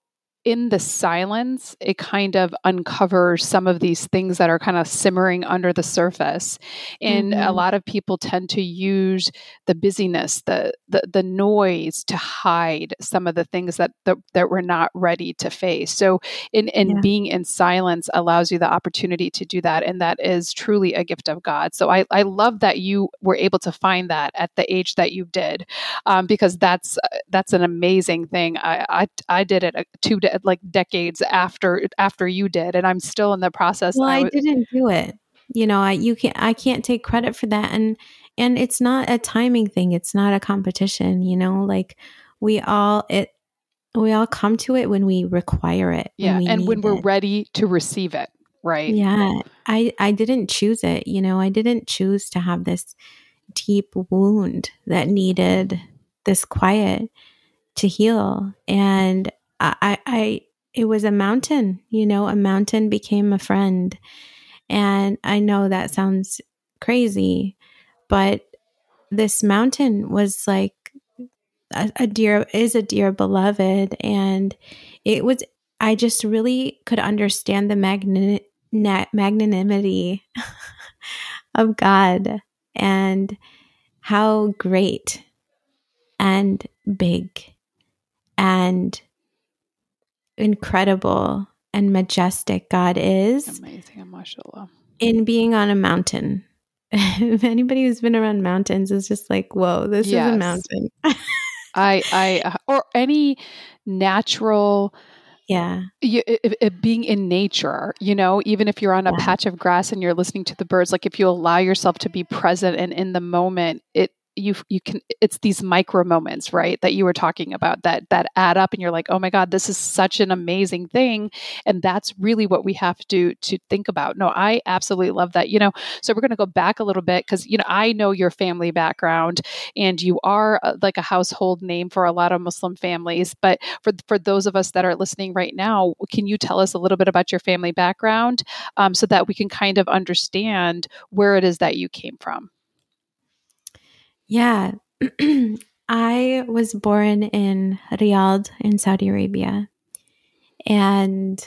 in 0.45 0.69
the 0.69 0.79
silence, 0.79 1.75
it 1.79 1.97
kind 1.97 2.35
of 2.35 2.53
uncovers 2.65 3.45
some 3.45 3.65
of 3.65 3.79
these 3.79 4.07
things 4.07 4.37
that 4.37 4.49
are 4.49 4.59
kind 4.59 4.75
of 4.75 4.87
simmering 4.87 5.43
under 5.45 5.71
the 5.71 5.83
surface. 5.83 6.59
And 7.01 7.31
mm-hmm. 7.31 7.47
a 7.47 7.51
lot 7.51 7.73
of 7.73 7.85
people 7.85 8.17
tend 8.17 8.49
to 8.49 8.61
use 8.61 9.31
the 9.67 9.75
busyness, 9.75 10.41
the, 10.41 10.73
the 10.89 11.01
the 11.11 11.23
noise 11.23 12.03
to 12.05 12.17
hide 12.17 12.93
some 12.99 13.25
of 13.25 13.35
the 13.35 13.45
things 13.45 13.77
that 13.77 13.91
that, 14.05 14.17
that 14.33 14.49
we're 14.49 14.61
not 14.61 14.91
ready 14.93 15.33
to 15.35 15.49
face. 15.49 15.91
So 15.91 16.19
in, 16.51 16.67
in 16.69 16.89
yeah. 16.89 17.01
being 17.01 17.25
in 17.27 17.45
silence 17.45 18.09
allows 18.13 18.51
you 18.51 18.59
the 18.59 18.71
opportunity 18.71 19.29
to 19.31 19.45
do 19.45 19.61
that. 19.61 19.83
And 19.83 20.01
that 20.01 20.17
is 20.21 20.51
truly 20.51 20.93
a 20.93 21.03
gift 21.03 21.29
of 21.29 21.41
God. 21.41 21.73
So 21.73 21.89
I, 21.89 22.05
I 22.11 22.23
love 22.23 22.59
that 22.59 22.79
you 22.79 23.09
were 23.21 23.35
able 23.35 23.59
to 23.59 23.71
find 23.71 24.09
that 24.09 24.31
at 24.35 24.51
the 24.55 24.73
age 24.73 24.95
that 24.95 25.13
you 25.13 25.25
did, 25.25 25.65
um, 26.05 26.25
because 26.25 26.57
that's 26.57 26.97
that's 27.29 27.53
an 27.53 27.63
amazing 27.63 28.27
thing. 28.27 28.57
I 28.57 28.85
I, 28.89 29.07
I 29.29 29.43
did 29.45 29.63
it 29.63 29.75
uh, 29.75 29.83
like 30.43 30.59
decades 30.69 31.21
after 31.23 31.87
after 31.97 32.27
you 32.27 32.49
did 32.49 32.75
and 32.75 32.85
i'm 32.85 32.99
still 32.99 33.33
in 33.33 33.39
the 33.39 33.51
process 33.51 33.95
well 33.97 34.09
i, 34.09 34.23
didn't 34.29 34.67
do 34.71 34.89
it 34.89 35.15
you 35.53 35.67
know 35.67 35.81
i 35.81 35.91
you 35.91 36.15
can't 36.15 36.35
i 36.41 36.53
can't 36.53 36.83
take 36.83 37.03
credit 37.03 37.35
for 37.35 37.47
that 37.47 37.71
and 37.71 37.97
and 38.37 38.57
it's 38.57 38.81
not 38.81 39.09
a 39.09 39.17
timing 39.17 39.67
thing 39.67 39.91
it's 39.91 40.15
not 40.15 40.33
a 40.33 40.39
competition 40.39 41.21
you 41.21 41.37
know 41.37 41.63
like 41.63 41.97
we 42.39 42.59
all 42.61 43.05
it 43.09 43.29
we 43.95 44.11
all 44.11 44.25
come 44.25 44.57
to 44.57 44.75
it 44.75 44.89
when 44.89 45.05
we 45.05 45.23
require 45.25 45.91
it 45.91 46.11
yeah 46.17 46.37
when 46.37 46.47
and 46.47 46.67
when 46.67 46.81
we're 46.81 46.97
it. 46.97 47.05
ready 47.05 47.47
to 47.53 47.67
receive 47.67 48.13
it 48.13 48.29
right? 48.63 48.93
Yeah. 48.93 49.41
I 49.67 49.93
I 49.99 50.11
didn't 50.11 50.49
choose 50.49 50.83
it, 50.83 51.07
you 51.07 51.21
know. 51.21 51.39
I 51.39 51.49
didn't 51.49 51.87
choose 51.87 52.29
to 52.31 52.39
have 52.39 52.63
this 52.63 52.95
deep 53.53 53.93
wound 54.09 54.71
that 54.87 55.07
needed 55.07 55.79
this 56.25 56.45
quiet 56.45 57.09
to 57.75 57.87
heal. 57.87 58.53
And 58.67 59.31
I 59.63 59.97
I 60.05 60.41
it 60.73 60.85
was 60.85 61.03
a 61.03 61.11
mountain, 61.11 61.81
you 61.89 62.05
know, 62.05 62.27
a 62.27 62.35
mountain 62.35 62.89
became 62.89 63.31
a 63.33 63.39
friend. 63.39 63.97
And 64.69 65.17
I 65.23 65.39
know 65.39 65.69
that 65.69 65.91
sounds 65.93 66.41
crazy, 66.81 67.57
but 68.09 68.41
this 69.11 69.43
mountain 69.43 70.09
was 70.09 70.47
like 70.47 70.75
a, 71.73 71.91
a 71.97 72.07
dear 72.07 72.45
is 72.53 72.75
a 72.75 72.81
dear 72.81 73.11
beloved 73.11 73.95
and 74.01 74.55
it 75.05 75.25
was 75.25 75.43
i 75.79 75.95
just 75.95 76.23
really 76.23 76.79
could 76.85 76.99
understand 76.99 77.69
the 77.69 77.75
magna, 77.75 78.39
magnanimity 79.13 80.23
of 81.55 81.77
god 81.77 82.41
and 82.75 83.37
how 84.01 84.47
great 84.57 85.23
and 86.19 86.67
big 86.97 87.53
and 88.37 89.01
incredible 90.37 91.47
and 91.73 91.91
majestic 91.91 92.69
god 92.69 92.97
is 92.97 93.59
amazing 93.59 94.09
mashallah 94.09 94.69
in 94.99 95.23
being 95.25 95.53
on 95.53 95.69
a 95.69 95.75
mountain 95.75 96.43
if 96.95 97.43
anybody 97.43 97.85
who's 97.85 98.01
been 98.01 98.15
around 98.15 98.43
mountains 98.43 98.91
is 98.91 99.07
just 99.07 99.27
like, 99.27 99.55
whoa, 99.55 99.87
this 99.87 100.05
yes. 100.05 100.27
is 100.27 100.35
a 100.35 100.37
mountain. 100.37 100.89
I, 101.75 102.03
I, 102.11 102.55
or 102.67 102.83
any 102.93 103.39
natural, 103.87 104.93
yeah, 105.47 105.81
you, 106.01 106.21
it, 106.27 106.55
it 106.61 106.81
being 106.83 107.03
in 107.03 107.27
nature, 107.27 107.95
you 107.99 108.13
know, 108.13 108.43
even 108.45 108.67
if 108.67 108.79
you're 108.79 108.93
on 108.93 109.07
a 109.07 109.11
yeah. 109.11 109.25
patch 109.25 109.47
of 109.47 109.57
grass 109.57 109.91
and 109.91 110.03
you're 110.03 110.13
listening 110.13 110.43
to 110.45 110.55
the 110.55 110.65
birds, 110.65 110.91
like 110.91 111.07
if 111.07 111.17
you 111.17 111.27
allow 111.27 111.57
yourself 111.57 111.97
to 111.99 112.09
be 112.09 112.23
present 112.25 112.77
and 112.77 112.93
in 112.93 113.13
the 113.13 113.19
moment, 113.19 113.81
it 113.95 114.11
you 114.35 114.55
you 114.69 114.81
can 114.81 114.99
it's 115.21 115.37
these 115.39 115.61
micro 115.63 116.03
moments 116.03 116.53
right 116.53 116.79
that 116.81 116.93
you 116.93 117.05
were 117.05 117.13
talking 117.13 117.53
about 117.53 117.83
that 117.83 118.09
that 118.09 118.27
add 118.35 118.57
up 118.57 118.73
and 118.73 118.81
you're 118.81 118.91
like 118.91 119.07
oh 119.09 119.19
my 119.19 119.29
god 119.29 119.51
this 119.51 119.69
is 119.69 119.77
such 119.77 120.19
an 120.19 120.31
amazing 120.31 120.87
thing. 120.87 121.31
And 121.65 121.81
that's 121.81 122.13
really 122.19 122.47
what 122.47 122.65
we 122.65 122.73
have 122.73 122.97
to 123.09 123.35
to 123.35 123.57
think 123.69 123.87
about. 123.87 124.17
No 124.17 124.29
i 124.35 124.61
absolutely 124.65 125.11
love 125.11 125.33
that. 125.33 125.49
You 125.49 125.59
know 125.59 125.71
so 126.01 126.13
we're 126.13 126.21
going 126.21 126.31
to 126.31 126.35
go 126.35 126.45
back 126.45 126.79
a 126.79 126.83
little 126.83 127.01
bit 127.01 127.25
because 127.25 127.45
you 127.45 127.57
know 127.57 127.63
i 127.67 127.93
know 127.93 128.11
your 128.11 128.31
family 128.31 128.71
background 128.71 129.41
and 129.75 130.01
you 130.01 130.19
are 130.23 130.59
uh, 130.63 130.75
like 130.81 130.97
a 130.97 131.01
household 131.01 131.61
name 131.61 131.89
for 131.89 132.05
a 132.05 132.11
lot 132.11 132.31
of 132.31 132.41
muslim 132.41 132.75
families 132.75 133.35
but 133.41 133.59
for 133.81 133.91
for 134.07 134.17
those 134.19 134.45
of 134.45 134.55
us 134.55 134.71
that 134.71 134.85
are 134.85 134.95
listening 134.95 135.33
right 135.33 135.55
now 135.55 135.93
can 136.11 136.27
you 136.27 136.37
tell 136.37 136.59
us 136.59 136.73
a 136.73 136.79
little 136.79 136.97
bit 136.97 137.07
about 137.07 137.31
your 137.31 137.39
family 137.39 137.71
background 137.71 138.43
um, 138.77 138.93
so 138.93 139.05
that 139.05 139.27
we 139.27 139.33
can 139.33 139.49
kind 139.49 139.77
of 139.77 139.87
understand 139.87 140.87
where 141.09 141.35
it 141.35 141.43
is 141.43 141.57
that 141.59 141.77
you 141.77 141.89
came 141.89 142.17
from 142.19 142.49
yeah. 144.27 144.71
I 145.89 146.45
was 146.47 146.73
born 146.73 147.23
in 147.23 147.79
Riyadh 147.91 148.49
in 148.59 148.77
Saudi 148.77 149.09
Arabia. 149.09 149.69
And 150.65 151.45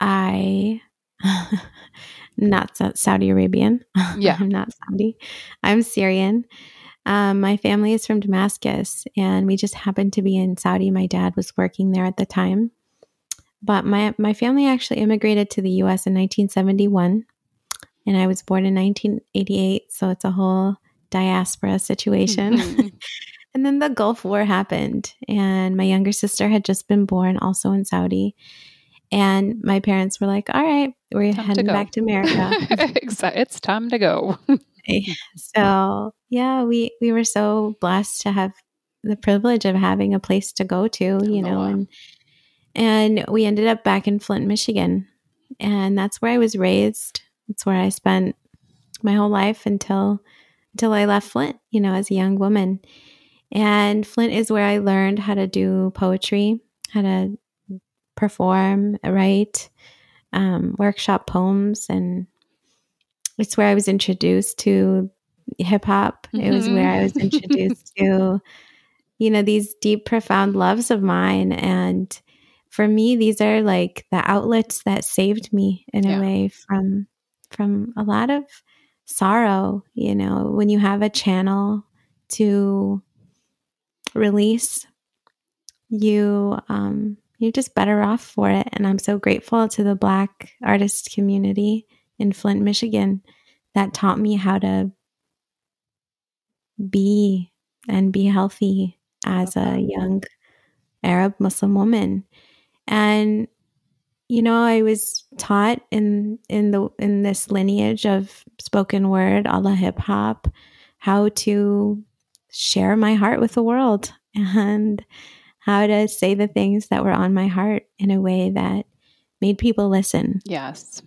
I 0.00 0.82
not 2.36 2.76
Saudi 2.96 3.30
Arabian. 3.30 3.84
Yeah. 4.18 4.36
I'm 4.38 4.48
not 4.48 4.68
Saudi. 4.72 5.16
I'm 5.62 5.82
Syrian. 5.82 6.44
Um, 7.04 7.40
my 7.40 7.56
family 7.56 7.92
is 7.92 8.06
from 8.06 8.20
Damascus, 8.20 9.04
and 9.16 9.46
we 9.46 9.56
just 9.56 9.74
happened 9.74 10.14
to 10.14 10.22
be 10.22 10.36
in 10.36 10.56
Saudi. 10.56 10.90
My 10.90 11.06
dad 11.06 11.36
was 11.36 11.56
working 11.56 11.92
there 11.92 12.04
at 12.04 12.16
the 12.16 12.26
time. 12.26 12.70
But 13.62 13.84
my, 13.84 14.14
my 14.18 14.32
family 14.32 14.66
actually 14.66 15.00
immigrated 15.00 15.50
to 15.50 15.62
the 15.62 15.70
US 15.82 16.06
in 16.06 16.14
1971, 16.14 17.26
and 18.06 18.16
I 18.16 18.26
was 18.26 18.42
born 18.42 18.64
in 18.66 18.74
1988. 18.74 19.92
So 19.92 20.10
it's 20.10 20.24
a 20.24 20.30
whole 20.30 20.76
diaspora 21.10 21.78
situation. 21.78 22.54
Mm-hmm. 22.54 22.88
and 23.54 23.66
then 23.66 23.78
the 23.78 23.88
Gulf 23.88 24.24
War 24.24 24.44
happened, 24.44 25.12
and 25.28 25.76
my 25.76 25.84
younger 25.84 26.12
sister 26.12 26.48
had 26.48 26.64
just 26.64 26.88
been 26.88 27.04
born, 27.04 27.38
also 27.38 27.72
in 27.72 27.84
Saudi. 27.84 28.34
And 29.12 29.62
my 29.62 29.78
parents 29.78 30.20
were 30.20 30.26
like, 30.26 30.48
all 30.52 30.62
right, 30.62 30.92
we're 31.12 31.32
time 31.32 31.44
heading 31.44 31.66
to 31.66 31.72
back 31.72 31.92
to 31.92 32.00
America. 32.00 32.50
it's 32.70 33.60
time 33.60 33.88
to 33.90 33.98
go. 33.98 34.36
so, 35.36 36.12
yeah, 36.28 36.64
we, 36.64 36.90
we 37.00 37.12
were 37.12 37.22
so 37.22 37.76
blessed 37.80 38.22
to 38.22 38.32
have 38.32 38.52
the 39.04 39.16
privilege 39.16 39.64
of 39.64 39.76
having 39.76 40.12
a 40.12 40.18
place 40.18 40.52
to 40.54 40.64
go 40.64 40.88
to, 40.88 41.04
you 41.04 41.38
oh, 41.38 41.40
know, 41.40 41.58
wow. 41.58 41.66
and 41.66 41.88
and 42.76 43.24
we 43.28 43.46
ended 43.46 43.66
up 43.66 43.82
back 43.82 44.06
in 44.06 44.18
Flint, 44.18 44.46
Michigan. 44.46 45.08
And 45.58 45.96
that's 45.96 46.20
where 46.20 46.32
I 46.32 46.38
was 46.38 46.56
raised. 46.56 47.22
That's 47.48 47.64
where 47.64 47.76
I 47.76 47.88
spent 47.88 48.36
my 49.02 49.14
whole 49.14 49.30
life 49.30 49.64
until 49.64 50.20
until 50.76 50.92
I 50.92 51.06
left 51.06 51.30
Flint, 51.30 51.56
you 51.70 51.80
know, 51.80 51.94
as 51.94 52.10
a 52.10 52.14
young 52.14 52.36
woman. 52.36 52.80
And 53.50 54.06
Flint 54.06 54.34
is 54.34 54.50
where 54.50 54.66
I 54.66 54.76
learned 54.76 55.18
how 55.18 55.32
to 55.32 55.46
do 55.46 55.90
poetry, 55.94 56.60
how 56.90 57.00
to 57.00 57.38
perform, 58.14 58.98
write, 59.02 59.70
um, 60.34 60.76
workshop 60.78 61.26
poems. 61.26 61.86
And 61.88 62.26
it's 63.38 63.56
where 63.56 63.68
I 63.68 63.74
was 63.74 63.88
introduced 63.88 64.58
to 64.60 65.08
hip 65.56 65.86
hop. 65.86 66.26
Mm-hmm. 66.26 66.44
It 66.44 66.50
was 66.52 66.68
where 66.68 66.90
I 66.90 67.04
was 67.04 67.14
mm-hmm. 67.14 67.34
introduced 67.34 67.92
to, 67.98 68.42
you 69.16 69.30
know, 69.30 69.40
these 69.40 69.74
deep, 69.80 70.04
profound 70.04 70.56
loves 70.56 70.90
of 70.90 71.02
mine. 71.02 71.52
And 71.52 72.20
for 72.68 72.86
me, 72.86 73.16
these 73.16 73.40
are 73.40 73.62
like 73.62 74.04
the 74.12 74.20
outlets 74.30 74.82
that 74.82 75.06
saved 75.06 75.54
me 75.54 75.86
in 75.94 76.06
yeah. 76.06 76.18
a 76.18 76.20
way 76.20 76.48
from 76.48 77.06
from 77.50 77.94
a 77.96 78.02
lot 78.02 78.28
of 78.28 78.44
sorrow, 79.06 79.82
you 79.94 80.14
know, 80.14 80.50
when 80.52 80.68
you 80.68 80.78
have 80.78 81.02
a 81.02 81.08
channel 81.08 81.84
to 82.30 83.02
release, 84.14 84.86
you 85.88 86.58
um 86.68 87.16
you're 87.38 87.52
just 87.52 87.74
better 87.74 88.02
off 88.02 88.22
for 88.22 88.50
it. 88.50 88.68
And 88.72 88.86
I'm 88.86 88.98
so 88.98 89.18
grateful 89.18 89.68
to 89.68 89.84
the 89.84 89.94
black 89.94 90.52
artist 90.62 91.12
community 91.14 91.86
in 92.18 92.32
Flint, 92.32 92.62
Michigan 92.62 93.22
that 93.74 93.92
taught 93.94 94.18
me 94.18 94.36
how 94.36 94.58
to 94.58 94.90
be 96.90 97.52
and 97.88 98.12
be 98.12 98.24
healthy 98.24 98.98
as 99.24 99.56
a 99.56 99.78
young 99.78 100.22
Arab 101.02 101.34
Muslim 101.38 101.74
woman. 101.74 102.24
And 102.86 103.48
you 104.28 104.42
know, 104.42 104.62
I 104.62 104.82
was 104.82 105.24
taught 105.38 105.80
in 105.90 106.38
in 106.48 106.72
the 106.72 106.88
in 106.98 107.22
this 107.22 107.50
lineage 107.50 108.06
of 108.06 108.44
spoken 108.58 109.08
word, 109.08 109.46
a 109.46 109.60
la 109.60 109.72
hip 109.72 109.98
hop, 109.98 110.48
how 110.98 111.28
to 111.28 112.02
share 112.50 112.96
my 112.96 113.14
heart 113.14 113.40
with 113.40 113.52
the 113.52 113.62
world 113.62 114.12
and 114.34 115.04
how 115.58 115.86
to 115.86 116.08
say 116.08 116.34
the 116.34 116.48
things 116.48 116.88
that 116.88 117.04
were 117.04 117.12
on 117.12 117.34
my 117.34 117.46
heart 117.46 117.84
in 117.98 118.10
a 118.10 118.20
way 118.20 118.50
that 118.50 118.86
made 119.40 119.58
people 119.58 119.88
listen. 119.88 120.40
Yes. 120.44 121.02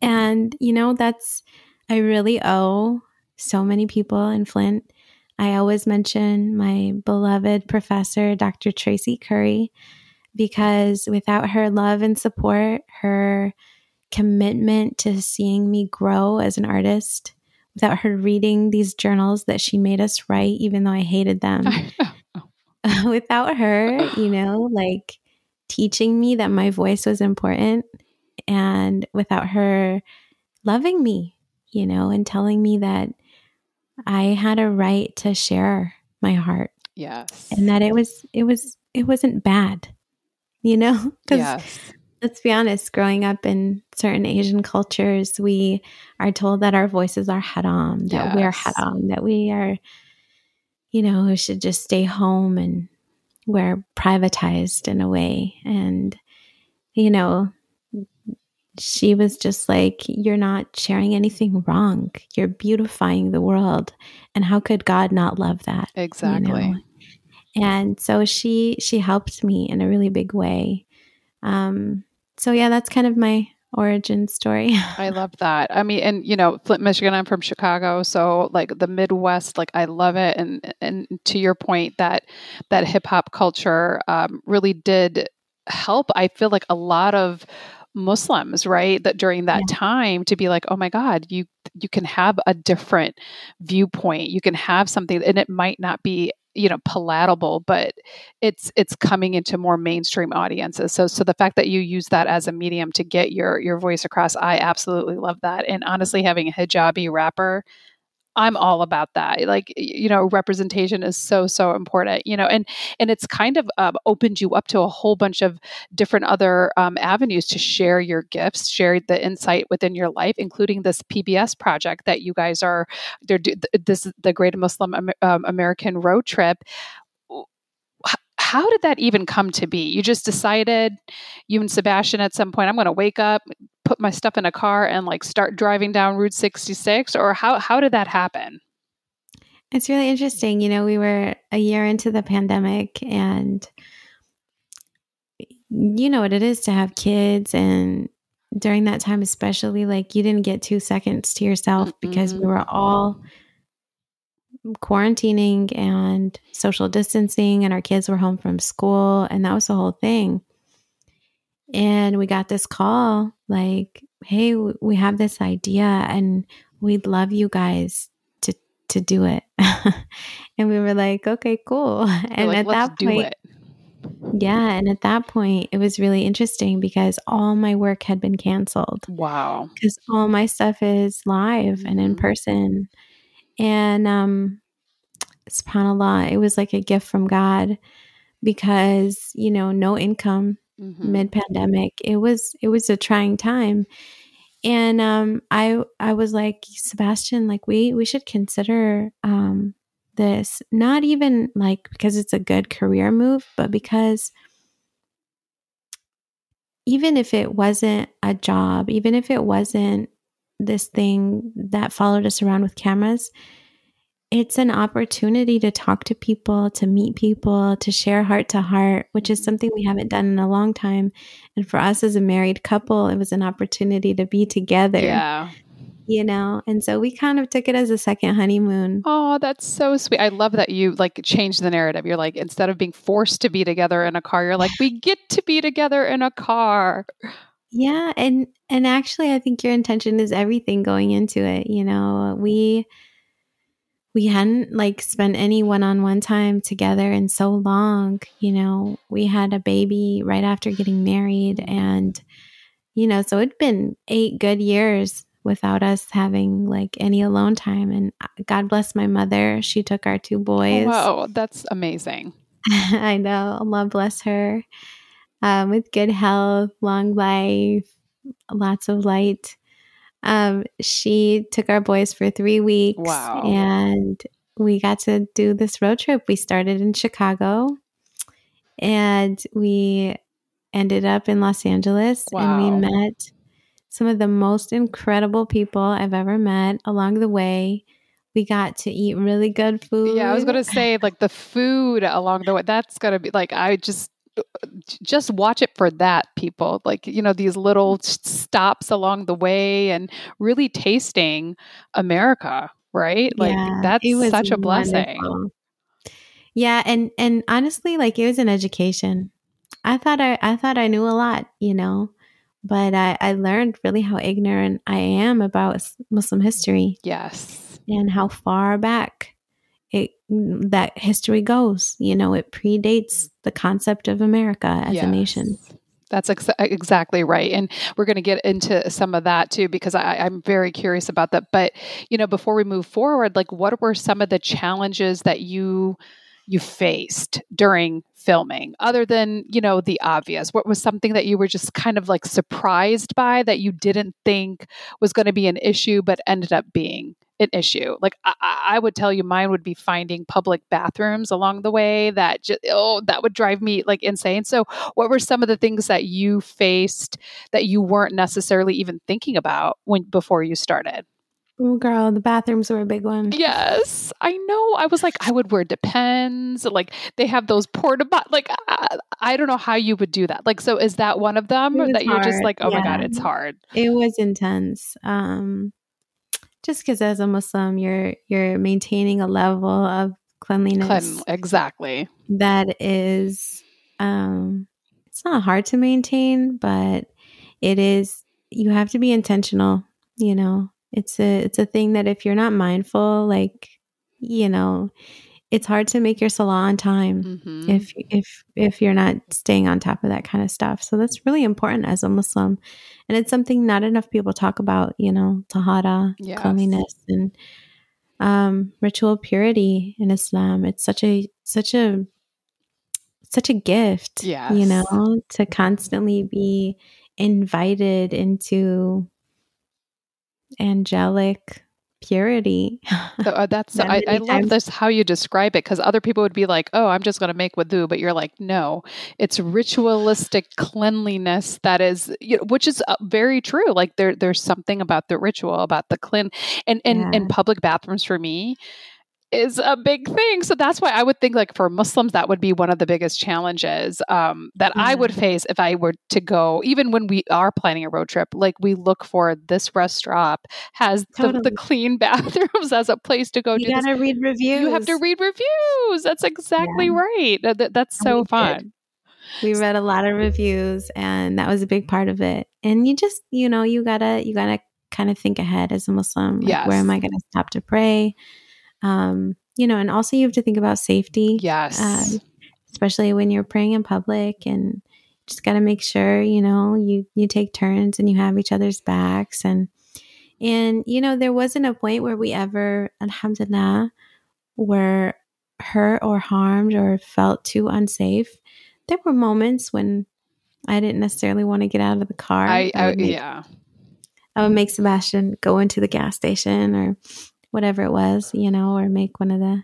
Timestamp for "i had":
34.06-34.58